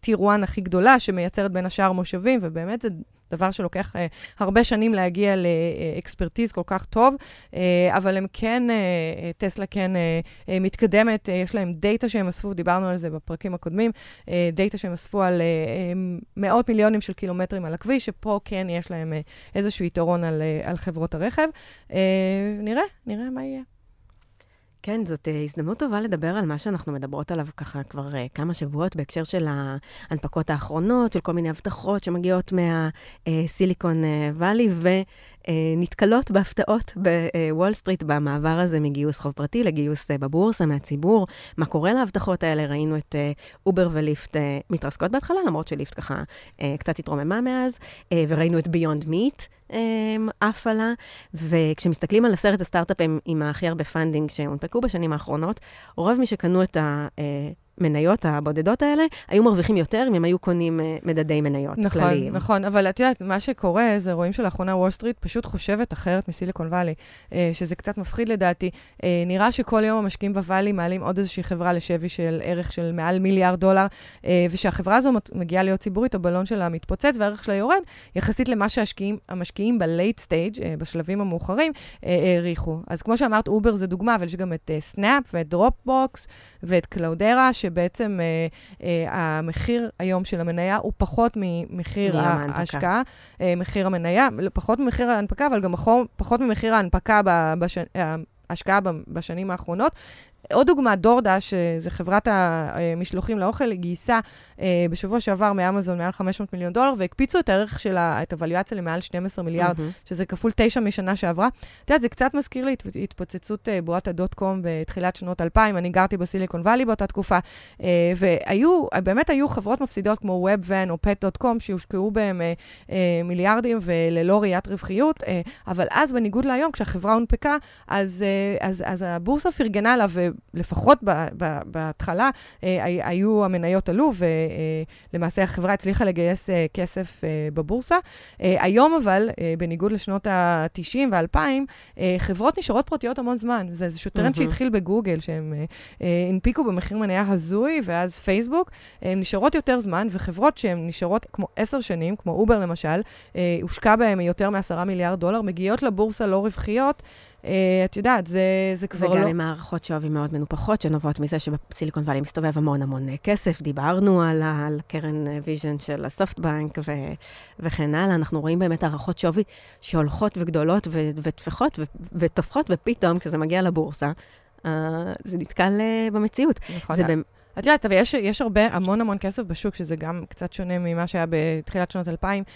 tier 0.00 0.18
אה, 0.18 0.34
1 0.34 0.42
הכי 0.42 0.60
גדולה, 0.60 0.98
שמייצרת 0.98 1.52
בין 1.52 1.66
השאר 1.66 1.92
מושבים, 1.92 2.40
ובאמת 2.42 2.80
זה 2.80 2.88
דבר 3.30 3.50
שלוקח 3.50 3.96
uh, 3.96 3.98
הרבה 4.38 4.64
שנים 4.64 4.94
להגיע 4.94 5.34
ל 5.36 5.48
expertise 5.48 6.52
כל 6.52 6.62
כך 6.66 6.84
טוב, 6.84 7.14
uh, 7.14 7.56
אבל 7.90 8.16
הם 8.16 8.26
כן, 8.32 8.62
uh, 8.68 8.72
טסלה 9.38 9.66
כן 9.66 9.90
uh, 9.94 10.46
uh, 10.46 10.50
מתקדמת, 10.60 11.28
uh, 11.28 11.32
יש 11.32 11.54
להם 11.54 11.72
data 11.72 12.08
שהם 12.08 12.28
אספו, 12.28 12.54
דיברנו 12.54 12.86
על 12.86 12.96
זה 12.96 13.10
בפרקים 13.10 13.54
הקודמים, 13.54 13.90
uh, 14.20 14.30
data 14.52 14.78
שהם 14.78 14.92
אספו 14.92 15.22
על 15.22 15.40
uh, 15.40 16.22
מאות 16.36 16.68
מיליונים 16.68 17.00
של 17.00 17.12
קילומטרים 17.12 17.64
על 17.64 17.74
הכביש, 17.74 18.06
שפה 18.06 18.40
כן 18.44 18.66
יש 18.70 18.90
להם 18.90 19.12
uh, 19.12 19.54
איזשהו 19.54 19.84
יתרון 19.84 20.24
על, 20.24 20.42
uh, 20.64 20.68
על 20.68 20.76
חברות 20.76 21.14
הרכב. 21.14 21.48
Uh, 21.88 21.94
נראה, 22.62 22.82
נראה 23.06 23.30
מה 23.30 23.44
יהיה. 23.44 23.77
כן, 24.82 25.06
זאת 25.06 25.28
אה, 25.28 25.42
הזדמנות 25.42 25.78
טובה 25.78 26.00
לדבר 26.00 26.36
על 26.36 26.46
מה 26.46 26.58
שאנחנו 26.58 26.92
מדברות 26.92 27.30
עליו 27.30 27.46
ככה 27.56 27.82
כבר 27.82 28.12
uh, 28.12 28.16
כמה 28.34 28.54
שבועות, 28.54 28.96
בהקשר 28.96 29.24
של 29.24 29.46
ההנפקות 29.48 30.50
האחרונות, 30.50 31.12
של 31.12 31.20
כל 31.20 31.32
מיני 31.32 31.50
הבטחות 31.50 32.04
שמגיעות 32.04 32.52
מהסיליקון 32.52 34.04
אה, 34.04 34.30
וואלי, 34.34 34.68
ונתקלות 35.48 36.30
בהפתעות 36.30 36.92
בוול 36.96 37.72
סטריט 37.72 38.02
במעבר 38.02 38.48
הזה 38.48 38.80
מגיוס 38.80 39.18
חוב 39.18 39.32
פרטי 39.32 39.64
לגיוס 39.64 40.10
uh, 40.10 40.18
בבורסה 40.18 40.66
מהציבור. 40.66 41.26
מה 41.56 41.66
קורה 41.66 41.92
להבטחות 41.92 42.42
האלה? 42.42 42.66
ראינו 42.66 42.96
את 42.96 43.14
אובר 43.66 43.88
וליפט 43.92 44.36
מתרסקות 44.70 45.10
בהתחלה, 45.10 45.38
למרות 45.46 45.68
שליפט 45.68 46.00
ככה 46.00 46.22
קצת 46.78 46.98
התרוממה 46.98 47.40
מאז, 47.40 47.78
וראינו 48.28 48.58
את 48.58 48.68
Beyond 48.68 49.08
Meat 49.08 49.42
עפה 50.40 50.66
על-, 50.66 50.92
וכשמסתכלים 51.34 52.24
על 52.24 52.32
עשרת 52.32 52.60
הסטארט-אפים 52.60 53.18
עם 53.24 53.42
הכי 53.42 53.68
הרבה 53.68 53.84
funding 53.84 54.30
שהונפקו 54.30 54.80
בשנים 54.80 55.12
האחרונות, 55.12 55.60
רוב 55.96 56.18
מי 56.18 56.26
שקנו 56.26 56.62
את 56.62 56.76
ה... 56.76 57.08
אה, 57.82 57.86
המניות 57.86 58.24
הבודדות 58.24 58.82
האלה, 58.82 59.02
היו 59.28 59.42
מרוויחים 59.42 59.76
יותר 59.76 60.04
אם 60.08 60.14
הם 60.14 60.24
היו 60.24 60.38
קונים 60.38 60.80
uh, 60.80 61.06
מדדי 61.06 61.40
מניות 61.40 61.78
נכון, 61.78 61.90
כלליים. 61.90 62.34
נכון, 62.34 62.36
נכון, 62.36 62.64
אבל 62.64 62.88
את 62.88 63.00
יודעת, 63.00 63.20
מה 63.20 63.40
שקורה 63.40 63.94
זה 63.98 64.12
רואים 64.12 64.32
שלאחרונה 64.32 64.76
וול 64.76 64.90
סטריט 64.90 65.16
פשוט 65.20 65.46
חושבת 65.46 65.92
אחרת 65.92 66.28
מסיליקון 66.28 66.66
וואלי, 66.66 66.94
uh, 67.30 67.34
שזה 67.52 67.74
קצת 67.74 67.98
מפחיד 67.98 68.28
לדעתי. 68.28 68.70
Uh, 68.96 69.04
נראה 69.26 69.52
שכל 69.52 69.84
יום 69.84 69.98
המשקיעים 69.98 70.34
בוואלי 70.34 70.72
מעלים 70.72 71.02
עוד 71.02 71.18
איזושהי 71.18 71.42
חברה 71.42 71.72
לשווי 71.72 72.08
של 72.08 72.40
ערך 72.44 72.72
של 72.72 72.92
מעל 72.92 73.18
מיליארד 73.18 73.60
דולר, 73.60 73.86
ושהחברה 74.50 74.96
הזו 74.96 75.10
מגיעה 75.34 75.62
להיות 75.62 75.80
ציבורית, 75.80 76.14
הבלון 76.14 76.46
שלה 76.46 76.68
מתפוצץ 76.68 77.16
והערך 77.18 77.44
שלה 77.44 77.54
יורד, 77.54 77.80
יחסית 78.16 78.48
למה 78.48 78.68
שהמשקיעים 78.68 79.78
stage, 80.18 80.56
uh, 80.56 80.62
בשלבים 80.78 81.20
המאוחרים, 81.20 81.72
העריכו. 82.02 82.80
אז 82.86 83.02
כמו 83.02 83.16
שאמרת, 83.16 83.48
אובר 83.48 83.74
זה 83.74 83.86
דוגמה, 83.86 84.14
אבל 84.14 84.26
יש 84.26 84.36
גם 84.36 84.52
את 84.52 84.70
סנאפ 84.80 85.24
ואת 85.34 85.48
דרופבוקס 85.48 86.28
ואת 86.62 86.86
קלאודרה, 86.86 87.52
שבעצם 87.68 88.20
אה, 88.20 88.46
אה, 88.82 89.38
המחיר 89.38 89.90
היום 89.98 90.24
של 90.24 90.40
המניה 90.40 90.76
הוא 90.76 90.92
פחות 90.96 91.32
ממחיר 91.36 92.18
ההשקעה, 92.18 93.02
אה, 93.40 93.54
מחיר 93.56 93.86
המניה, 93.86 94.28
פחות 94.52 94.78
ממחיר 94.78 95.10
ההנפקה, 95.10 95.46
אבל 95.46 95.60
גם 95.60 95.74
פחות 96.16 96.40
ממחיר 96.40 96.74
ההנפקה, 96.74 97.20
בש... 97.58 97.78
ההשקעה 98.50 98.80
בשנים 99.08 99.50
האחרונות. 99.50 99.92
עוד 100.52 100.66
דוגמה, 100.66 100.96
דורדה, 100.96 101.40
שזו 101.40 101.90
חברת 101.90 102.28
המשלוחים 102.30 103.38
לאוכל, 103.38 103.72
גייסה 103.72 104.20
אה, 104.60 104.86
בשבוע 104.90 105.20
שעבר 105.20 105.52
מאמזון 105.52 105.98
מעל 105.98 106.12
500 106.12 106.52
מיליון 106.52 106.72
דולר, 106.72 106.94
והקפיצו 106.98 107.38
את 107.38 107.48
הערך 107.48 107.80
של 107.80 107.96
את 107.98 108.32
הווליואציה 108.32 108.78
למעל 108.78 109.00
12 109.00 109.44
מיליארד, 109.44 109.78
mm-hmm. 109.78 110.08
שזה 110.08 110.26
כפול 110.26 110.50
9 110.56 110.80
משנה 110.80 111.16
שעברה. 111.16 111.48
את 111.48 111.90
יודעת, 111.90 112.00
זה 112.00 112.08
קצת 112.08 112.34
מזכיר 112.34 112.64
לי 112.64 112.76
התפוצצות 113.02 113.68
אה, 113.68 113.82
בועת 113.82 114.08
הדוט 114.08 114.34
קום 114.34 114.60
בתחילת 114.62 115.16
שנות 115.16 115.40
2000, 115.40 115.76
אני 115.76 115.90
גרתי 115.90 116.16
בסיליקון 116.16 116.60
וואלי 116.60 116.84
באותה 116.84 117.06
תקופה, 117.06 117.38
אה, 117.82 118.12
והיו, 118.16 118.86
באמת 119.04 119.30
היו 119.30 119.48
חברות 119.48 119.80
מפסידות 119.80 120.18
כמו 120.18 120.48
WebVan 120.48 120.90
או 120.90 120.98
Pet.com, 121.06 121.60
שהושקעו 121.60 122.10
בהם 122.10 122.40
מיליארדים 123.24 123.78
וללא 123.82 124.42
ראיית 124.42 124.68
רווחיות, 124.68 125.22
אבל 125.66 125.86
אז, 125.90 126.12
בניגוד 126.12 126.44
להיום, 126.44 126.72
כשהחברה 126.72 127.14
הונפקה, 127.14 127.56
אז, 127.88 128.24
אז, 128.60 128.84
אז 128.86 129.04
הבורסה 129.08 129.50
פרגנה 129.50 129.96
לה, 129.96 130.06
לפחות 130.54 130.98
בהתחלה, 131.66 132.30
אה, 132.64 133.06
היו, 133.08 133.44
המניות 133.44 133.88
עלו, 133.88 134.12
ולמעשה 135.12 135.42
החברה 135.42 135.72
הצליחה 135.72 136.04
לגייס 136.04 136.50
אה, 136.50 136.66
כסף 136.74 137.24
אה, 137.24 137.48
בבורסה. 137.54 137.96
היום 138.38 139.00
אבל, 139.02 139.28
בניגוד 139.58 139.92
לשנות 139.92 140.26
ה-90 140.26 140.98
וה-2000, 141.12 141.38
חברות 142.18 142.58
נשארות 142.58 142.86
פרטיות 142.86 143.18
המון 143.18 143.36
זמן. 143.36 143.66
זה 143.70 143.84
איזשהו 143.84 144.10
טרנד 144.10 144.34
mm-hmm. 144.34 144.38
שהתחיל 144.38 144.70
בגוגל, 144.70 145.20
שהם 145.20 145.54
הנפיקו 146.30 146.64
במחיר 146.64 146.98
מניה 146.98 147.24
הזוי, 147.28 147.80
ואז 147.84 148.18
פייסבוק, 148.18 148.70
הן 149.02 149.20
נשארות 149.20 149.54
יותר 149.54 149.80
זמן, 149.80 150.08
וחברות 150.10 150.58
שהן 150.58 150.86
נשארות 150.86 151.26
כמו 151.32 151.46
עשר 151.56 151.80
שנים, 151.80 152.16
כמו 152.16 152.32
אובר 152.32 152.58
למשל, 152.58 153.00
הושקע 153.62 153.96
בהן 153.96 154.20
יותר 154.20 154.50
מ-10 154.50 154.84
מיליארד 154.84 155.20
דולר, 155.20 155.42
מגיעות 155.42 155.82
לבורסה 155.82 156.26
לא 156.26 156.38
רווחיות, 156.38 157.02
את 157.84 157.96
יודעת, 157.96 158.26
זה, 158.26 158.40
זה 158.74 158.86
כבר 158.86 159.06
וגם 159.06 159.14
לא... 159.14 159.20
וגם 159.20 159.28
עם 159.28 159.36
הערכות 159.36 159.84
שווי 159.84 160.08
מאוד 160.08 160.32
מנופחות, 160.32 160.80
שנובעות 160.80 161.20
מזה 161.20 161.38
שבסיליקון 161.38 162.02
וואלי 162.02 162.20
מסתובב 162.20 162.58
המון 162.58 162.82
המון 162.82 163.06
כסף. 163.22 163.62
דיברנו 163.62 164.22
על, 164.22 164.42
על 164.42 164.80
קרן 164.88 165.24
ויז'ן 165.44 165.78
של 165.78 166.04
הסופטבנק 166.04 166.78
ו, 166.78 166.92
וכן 167.60 167.94
הלאה. 167.94 168.14
אנחנו 168.14 168.40
רואים 168.40 168.58
באמת 168.58 168.82
הערכות 168.82 169.18
שווי 169.18 169.42
שהולכות 169.80 170.38
וגדולות 170.38 170.88
ו, 170.90 171.10
וטפחות 171.22 171.78
ו, 171.78 171.82
וטופחות, 172.12 172.70
ופתאום, 172.70 173.18
כשזה 173.18 173.38
מגיע 173.38 173.62
לבורסה, 173.62 174.12
uh, 174.58 174.68
זה 175.24 175.38
נתקל 175.38 175.78
uh, 175.78 176.14
במציאות. 176.14 176.60
נכון. 176.76 176.96
זה 176.96 177.04
במ... 177.04 177.22
את 177.58 177.66
יודעת, 177.66 177.86
אבל 177.86 177.94
יש, 177.94 178.14
יש 178.14 178.42
הרבה, 178.42 178.66
המון 178.66 179.00
המון 179.00 179.16
כסף 179.20 179.42
בשוק, 179.42 179.74
שזה 179.74 179.96
גם 179.96 180.24
קצת 180.28 180.52
שונה 180.52 180.78
ממה 180.78 181.06
שהיה 181.06 181.24
בתחילת 181.28 181.90
שנות 181.90 182.08
2000, 182.08 182.44
אה, 182.44 182.52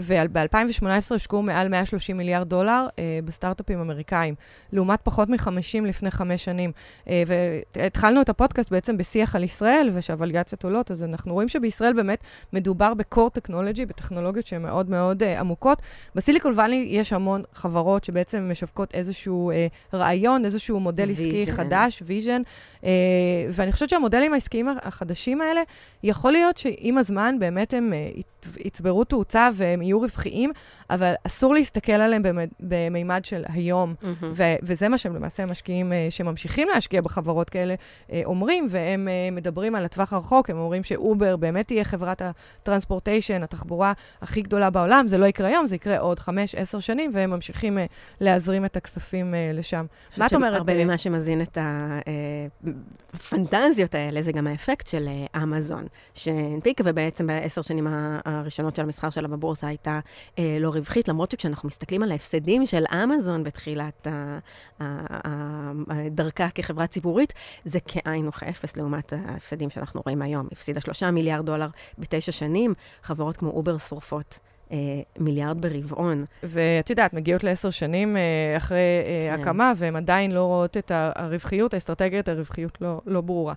וב-2018 0.00 0.86
הושקעו 1.10 1.42
מעל 1.42 1.68
130 1.68 2.16
מיליארד 2.16 2.48
דולר 2.48 2.86
אה, 2.98 3.18
בסטארט-אפים 3.24 3.80
אמריקאים, 3.80 4.34
לעומת 4.72 5.00
פחות 5.02 5.28
מ-50 5.28 5.86
לפני 5.86 6.10
חמש 6.10 6.44
שנים. 6.44 6.72
אה, 7.08 7.22
והתחלנו 7.76 8.20
את 8.20 8.28
הפודקאסט 8.28 8.70
בעצם 8.70 8.96
בשיח 8.96 9.36
על 9.36 9.44
ישראל, 9.44 9.90
ושהוולואציות 9.94 10.64
עולות, 10.64 10.90
אז 10.90 11.02
אנחנו 11.02 11.34
רואים 11.34 11.48
שבישראל 11.48 11.92
באמת 11.92 12.24
מדובר 12.52 12.94
ב-core 12.94 13.38
technology, 13.38 13.86
בטכנולוגיות 13.88 14.46
שהן 14.46 14.62
מאוד 14.62 14.90
מאוד 14.90 15.22
עמוקות. 15.22 15.82
בסיליקון 16.14 16.52
וואלי 16.52 16.86
יש 16.90 17.12
המון 17.12 17.42
חברות 17.54 18.04
שבעצם 18.04 18.48
משווקות 18.50 18.94
איזשהו 18.94 19.52
רעיון, 19.94 20.44
איזשהו 20.44 20.80
מודל 20.80 21.10
עסקי 21.10 21.52
חדש, 21.52 22.02
vision, 22.06 22.42
ואני 23.50 23.72
חושבת 23.72 23.88
שהמודלים 23.88 24.32
העסקיים 24.32 24.68
החדשים 24.82 25.40
האלה, 25.40 25.60
יכול 26.02 26.32
להיות 26.32 26.58
שעם 26.58 26.98
הזמן 26.98 27.36
באמת 27.38 27.74
הם 27.74 27.92
יצברו 28.58 29.04
תאוצה 29.04 29.25
והם 29.34 29.82
יהיו 29.82 30.00
רווחיים, 30.00 30.52
אבל 30.90 31.12
אסור 31.26 31.54
להסתכל 31.54 31.92
עליהם 31.92 32.22
במימד 32.60 33.24
של 33.24 33.44
היום. 33.48 33.94
Mm-hmm. 34.02 34.24
ו- 34.34 34.56
וזה 34.62 34.88
מה 34.88 34.98
שהם 34.98 35.16
למעשה 35.16 35.42
המשקיעים 35.42 35.92
uh, 35.92 35.94
שממשיכים 36.10 36.68
להשקיע 36.68 37.00
בחברות 37.00 37.50
כאלה 37.50 37.74
uh, 37.74 38.12
אומרים, 38.24 38.66
והם 38.70 39.08
uh, 39.08 39.34
מדברים 39.34 39.74
על 39.74 39.84
הטווח 39.84 40.12
הרחוק, 40.12 40.50
הם 40.50 40.58
אומרים 40.58 40.84
שאובר 40.84 41.36
באמת 41.36 41.66
תהיה 41.66 41.84
חברת 41.84 42.22
הטרנספורטיישן, 42.22 43.42
התחבורה 43.42 43.92
הכי 44.22 44.42
גדולה 44.42 44.70
בעולם, 44.70 45.08
זה 45.08 45.18
לא 45.18 45.26
יקרה 45.26 45.48
היום, 45.48 45.66
זה 45.66 45.74
יקרה 45.74 45.98
עוד 45.98 46.18
חמש, 46.18 46.54
עשר 46.54 46.80
שנים, 46.80 47.10
והם 47.14 47.30
ממשיכים 47.30 47.78
uh, 47.78 47.80
להזרים 48.20 48.64
את 48.64 48.76
הכספים 48.76 49.34
uh, 49.34 49.56
לשם. 49.56 49.86
מה 50.18 50.26
את 50.26 50.34
אומרת? 50.34 50.56
הרבה 50.56 50.84
ממה 50.84 50.98
שמזין 50.98 51.42
את 51.42 51.58
הפנטזיות 53.14 53.94
האלה, 53.94 54.22
זה 54.22 54.32
גם 54.32 54.46
האפקט 54.46 54.86
של 54.86 55.08
אמזון, 55.42 55.86
שהנפיקה, 56.14 56.82
ובעצם 56.86 57.26
בעשר 57.26 57.62
שנים 57.62 57.86
הראשונות 58.24 58.76
של 58.76 58.82
המסחר 58.82 59.10
שלה 59.16 59.28
בבורסה 59.28 59.66
הייתה 59.66 60.00
לא 60.38 60.68
רווחית, 60.68 61.08
למרות 61.08 61.30
שכשאנחנו 61.30 61.66
מסתכלים 61.66 62.02
על 62.02 62.12
ההפסדים 62.12 62.66
של 62.66 62.84
אמזון 62.94 63.44
בתחילת 63.44 64.06
דרכה 66.10 66.48
כחברה 66.54 66.86
ציבורית, 66.86 67.32
זה 67.64 67.80
כאין 67.80 68.28
וכאפס 68.28 68.76
לעומת 68.76 69.12
ההפסדים 69.12 69.70
שאנחנו 69.70 70.02
רואים 70.04 70.22
היום. 70.22 70.48
הפסידה 70.52 70.80
שלושה 70.80 71.10
מיליארד 71.10 71.46
דולר 71.46 71.68
בתשע 71.98 72.32
שנים, 72.32 72.74
חברות 73.02 73.36
כמו 73.36 73.50
אובר 73.50 73.78
שורפות. 73.78 74.38
אה, 74.72 74.76
מיליארד 75.18 75.60
ברבעון. 75.60 76.24
ואת 76.42 76.90
יודעת, 76.90 77.14
מגיעות 77.14 77.44
לעשר 77.44 77.70
שנים 77.70 78.16
אה, 78.16 78.56
אחרי 78.56 78.78
אה, 78.78 79.36
כן. 79.36 79.42
הקמה, 79.42 79.72
והן 79.76 79.96
עדיין 79.96 80.32
לא 80.32 80.42
רואות 80.42 80.76
את 80.76 80.92
הרווחיות, 80.94 81.74
האסטרטגיית 81.74 82.28
הרווחיות 82.28 82.80
לא, 82.80 83.00
לא 83.06 83.20
ברורה. 83.20 83.54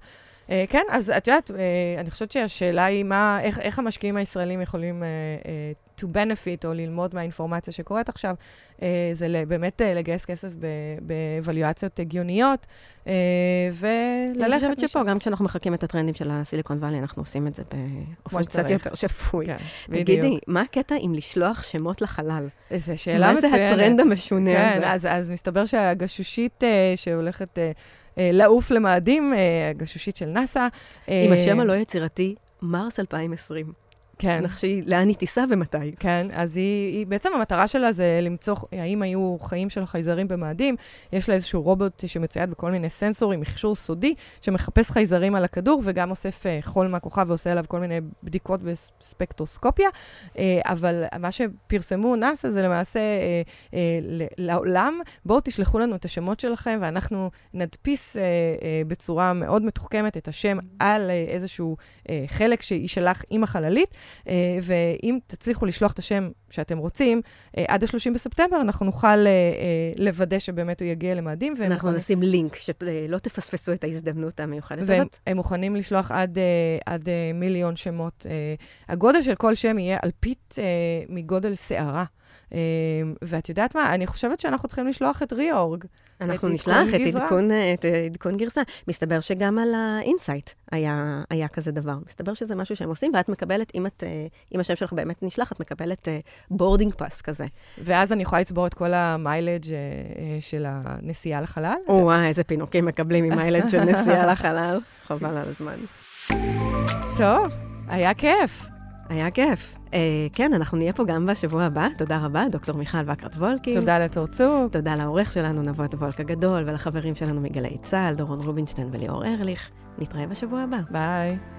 אה, 0.50 0.66
כן, 0.70 0.84
אז 0.90 1.10
את 1.18 1.28
יודעת, 1.28 1.52
אה, 1.52 1.56
אני 2.00 2.12
חושבת 2.12 2.32
שהשאלה 2.32 2.86
היא 2.86 3.04
מה, 3.04 3.40
איך, 3.42 3.60
איך 3.60 3.80
המשקיעים 3.80 4.18
הישראלים 4.18 4.62
יכולים 4.62 5.04
uh, 5.04 5.46
to 6.00 6.04
benefit 6.04 6.66
או 6.66 6.74
ללמוד 6.74 7.16
מהאינפורמציה 7.16 7.74
שקורית 7.74 8.10
עכשיו, 8.10 8.36
uh, 8.78 8.82
זה 9.14 9.44
באמת 9.48 9.82
uh, 9.82 9.98
לגייס 9.98 10.26
כסף 10.26 10.50
בוואליואציות 11.42 12.00
הגיוניות, 12.00 12.68
uh, 13.06 13.08
וללכת... 13.74 14.64
אני 14.64 14.76
חושבת 14.76 14.90
שפה, 14.90 15.04
גם 15.04 15.20
כשאנחנו 15.20 15.46
מחקים 15.46 15.74
את 15.74 15.84
הטרנדים 15.84 16.14
של 16.14 16.30
הסיליקון 16.32 16.78
וואלי, 16.78 17.00
אנחנו 17.00 17.22
עושים 17.22 17.48
את 17.48 17.56
זה 17.56 17.64
באופן 18.24 18.44
קצת 18.44 18.70
יותר 18.70 18.96
שפוי. 18.96 19.46
כן, 19.46 19.58
תגידי, 19.86 20.18
בדיוק. 20.18 20.44
מה 20.48 20.62
הקטע 20.62 20.96
עם 21.00 21.14
לשלוח 21.14 21.64
שמות 21.64 22.02
לחלל? 22.02 22.48
זו 22.78 22.94
שאלה 22.98 23.34
מצוינת. 23.34 23.44
מה 23.44 23.58
זה 23.58 23.74
הטרנד 23.74 24.00
המשונה 24.00 24.56
כן, 24.56 24.70
הזה? 24.72 24.82
כן, 24.82 24.92
אז, 24.92 25.08
אז 25.12 25.30
מסתבר 25.30 25.66
שהגשושית 25.66 26.64
uh, 26.64 26.66
שהולכת... 26.96 27.58
Uh, 27.58 27.80
אה, 28.18 28.30
לעוף 28.34 28.72
למאדים, 28.72 29.34
הגשושית 29.70 30.16
של 30.16 30.26
נאסא. 30.26 30.68
עם 31.08 31.32
השם 31.32 31.60
הלא 31.60 31.74
יצירתי, 31.74 32.36
מרס 32.62 33.00
2020. 33.00 33.89
כן. 34.20 34.42
נחשי 34.44 34.82
לאן 34.86 35.08
היא 35.08 35.16
תיסע 35.16 35.46
ומתי. 35.50 35.96
כן, 36.00 36.28
אז 36.34 36.58
היא, 36.58 36.94
היא, 36.94 37.08
בעצם 37.08 37.30
המטרה 37.36 37.68
שלה 37.68 37.92
זה 37.92 38.20
למצוא 38.22 38.56
האם 38.72 39.02
היו 39.02 39.38
חיים 39.42 39.70
של 39.70 39.86
חייזרים 39.86 40.28
במאדים. 40.28 40.76
יש 41.14 41.30
לה 41.30 41.36
איזשהו 41.36 41.62
רובוט 41.62 42.04
שמצויד 42.08 42.50
בכל 42.50 42.72
מיני 42.72 42.90
סנסורים, 42.90 43.42
מכשור 43.42 43.76
סודי, 43.76 44.14
שמחפש 44.42 44.92
חייזרים 44.92 45.36
על 45.36 45.44
הכדור 45.44 45.82
וגם 45.86 46.10
אוסף 46.10 46.46
uh, 46.46 46.66
חול 46.66 46.88
מהכוכב 46.88 47.26
ועושה 47.28 47.52
עליו 47.52 47.64
כל 47.68 47.80
מיני 47.80 48.00
בדיקות 48.24 48.60
בספקטרוסקופיה. 48.64 49.90
Uh, 50.34 50.38
אבל 50.66 51.04
מה 51.20 51.32
שפרסמו 51.32 52.16
נאס"א 52.16 52.50
זה 52.50 52.62
למעשה 52.62 53.00
uh, 53.00 53.72
uh, 53.72 53.76
לעולם, 54.38 55.00
בואו 55.26 55.40
תשלחו 55.44 55.80
לנו 55.80 55.96
את 55.96 56.06
השמות 56.06 56.40
שלכם 56.40 56.80
ואנחנו 56.82 57.32
נדפיס 57.54 58.16
uh, 58.16 58.20
uh, 58.20 58.64
בצורה 58.88 59.34
מאוד 59.34 59.66
מתוחכמת 59.66 60.18
את 60.18 60.28
השם 60.28 60.58
על 60.80 61.10
uh, 61.10 61.32
איזשהו 61.32 61.78
uh, 62.04 62.10
חלק 62.28 62.62
שיישלח 62.62 63.24
עם 63.30 63.44
החללית. 63.44 63.90
אה, 64.28 64.34
ואם 64.62 65.20
תצליחו 65.28 65.66
לשלוח 65.66 65.92
את 65.92 66.00
השם 66.00 66.30
שאתם 66.50 66.78
רוצים, 66.78 67.22
אה, 67.58 67.66
עד 67.68 67.84
ה-30 67.84 68.14
בספטמבר, 68.14 68.62
אנחנו 68.62 68.86
נוכל 68.86 69.08
אה, 69.08 69.32
לוודא 69.98 70.40
שבאמת 70.40 70.82
הוא 70.82 70.88
יגיע 70.88 71.16
למאדים. 71.16 71.54
אנחנו 71.60 71.74
מוכנים... 71.74 71.96
נשים 71.96 72.22
לינק, 72.22 72.56
שלא 72.56 73.18
תפספסו 73.18 73.74
את 73.74 73.84
ההזדמנות 73.84 74.40
המיוחדת 74.40 74.84
והם, 74.86 75.02
הזאת. 75.02 75.18
והם 75.28 75.38
מוכנים 75.38 75.76
לשלוח 75.76 76.12
עד, 76.12 76.38
עד 76.86 77.10
מיליון 77.34 77.76
שמות. 77.76 78.26
הגודל 78.90 79.22
של 79.22 79.36
כל 79.36 79.56
שם 79.56 79.80
יהיה 79.80 79.98
אלפית 80.04 80.56
מגודל 81.10 81.56
שערה. 81.56 82.06
ואת 83.22 83.50
יודעת 83.50 83.76
מה? 83.76 83.94
אני 83.94 84.08
חושבת 84.08 84.40
שאנחנו 84.40 84.68
צריכים 84.68 84.88
לשלוח 84.88 85.24
את 85.24 85.34
reorg. 85.34 85.86
אנחנו 86.22 86.50
נשלח 86.50 86.90
את 86.96 87.16
עדכון, 87.16 87.50
את 87.74 87.86
עדכון 88.06 88.38
גרסה. 88.38 88.62
מסתבר 88.88 89.20
שגם 89.20 89.60
על 89.60 89.74
ה 89.76 89.85
InSight 89.85 90.50
היה, 90.72 91.24
היה 91.30 91.48
כזה 91.48 91.72
דבר. 91.72 91.96
מסתבר 92.08 92.34
שזה 92.34 92.56
משהו 92.56 92.76
שהם 92.76 92.90
עושים, 92.90 93.12
ואת 93.16 93.30
מקבלת, 93.30 93.72
אם, 93.76 93.86
את, 93.86 94.04
אם 94.56 94.60
השם 94.60 94.76
שלך 94.76 94.94
באמת 94.94 95.24
נשלח, 95.24 95.52
את 95.52 95.60
מקבלת 95.60 96.08
boarding 96.52 96.94
pass 96.94 97.22
כזה. 97.22 97.46
ואז 97.84 98.14
אני 98.14 98.24
יכולה 98.24 98.42
לצבור 98.42 98.68
את 98.68 98.74
כל 98.74 98.94
ה 98.94 99.03
mileage 99.03 99.66
של 100.40 100.66
הנסיעה 100.68 101.42
לחלל? 101.42 101.78
וואי, 101.88 102.28
איזה 102.28 102.44
פינוקים 102.44 102.86
מקבלים 102.86 103.24
עם 103.24 103.36
mileage 103.36 103.68
של 103.68 103.84
נסיעה 103.84 104.26
לחלל. 104.26 104.80
חבל 105.08 105.38
על 105.38 105.48
הזמן. 105.48 105.78
טוב, 107.18 107.48
היה 107.88 108.14
כיף. 108.14 108.66
היה 109.10 109.32
כיף. 109.32 109.79
Uh, 109.90 109.94
כן, 110.34 110.54
אנחנו 110.54 110.78
נהיה 110.78 110.94
פה 110.94 111.04
גם 111.06 111.26
בשבוע 111.26 111.64
הבא. 111.64 111.88
תודה 111.98 112.18
רבה, 112.18 112.46
דוקטור 112.52 112.78
מיכל 112.78 112.98
וקרת 113.06 113.36
וולקין. 113.36 113.80
תודה 113.80 114.00
לתור 114.00 114.28
צוק. 114.28 114.72
תודה 114.72 114.96
לעורך 114.96 115.32
שלנו, 115.32 115.62
נבות 115.62 115.94
וולק 115.94 116.20
הגדול, 116.20 116.64
ולחברים 116.66 117.16
שלנו 117.16 117.42
מגלי 117.42 117.78
צה"ל, 117.82 118.14
דורון 118.14 118.40
רובינשטיין 118.40 118.90
וליאור 118.92 119.26
ארליך. 119.26 119.70
נתראה 119.98 120.28
בשבוע 120.28 120.62
הבא. 120.62 120.78
ביי. 120.92 121.59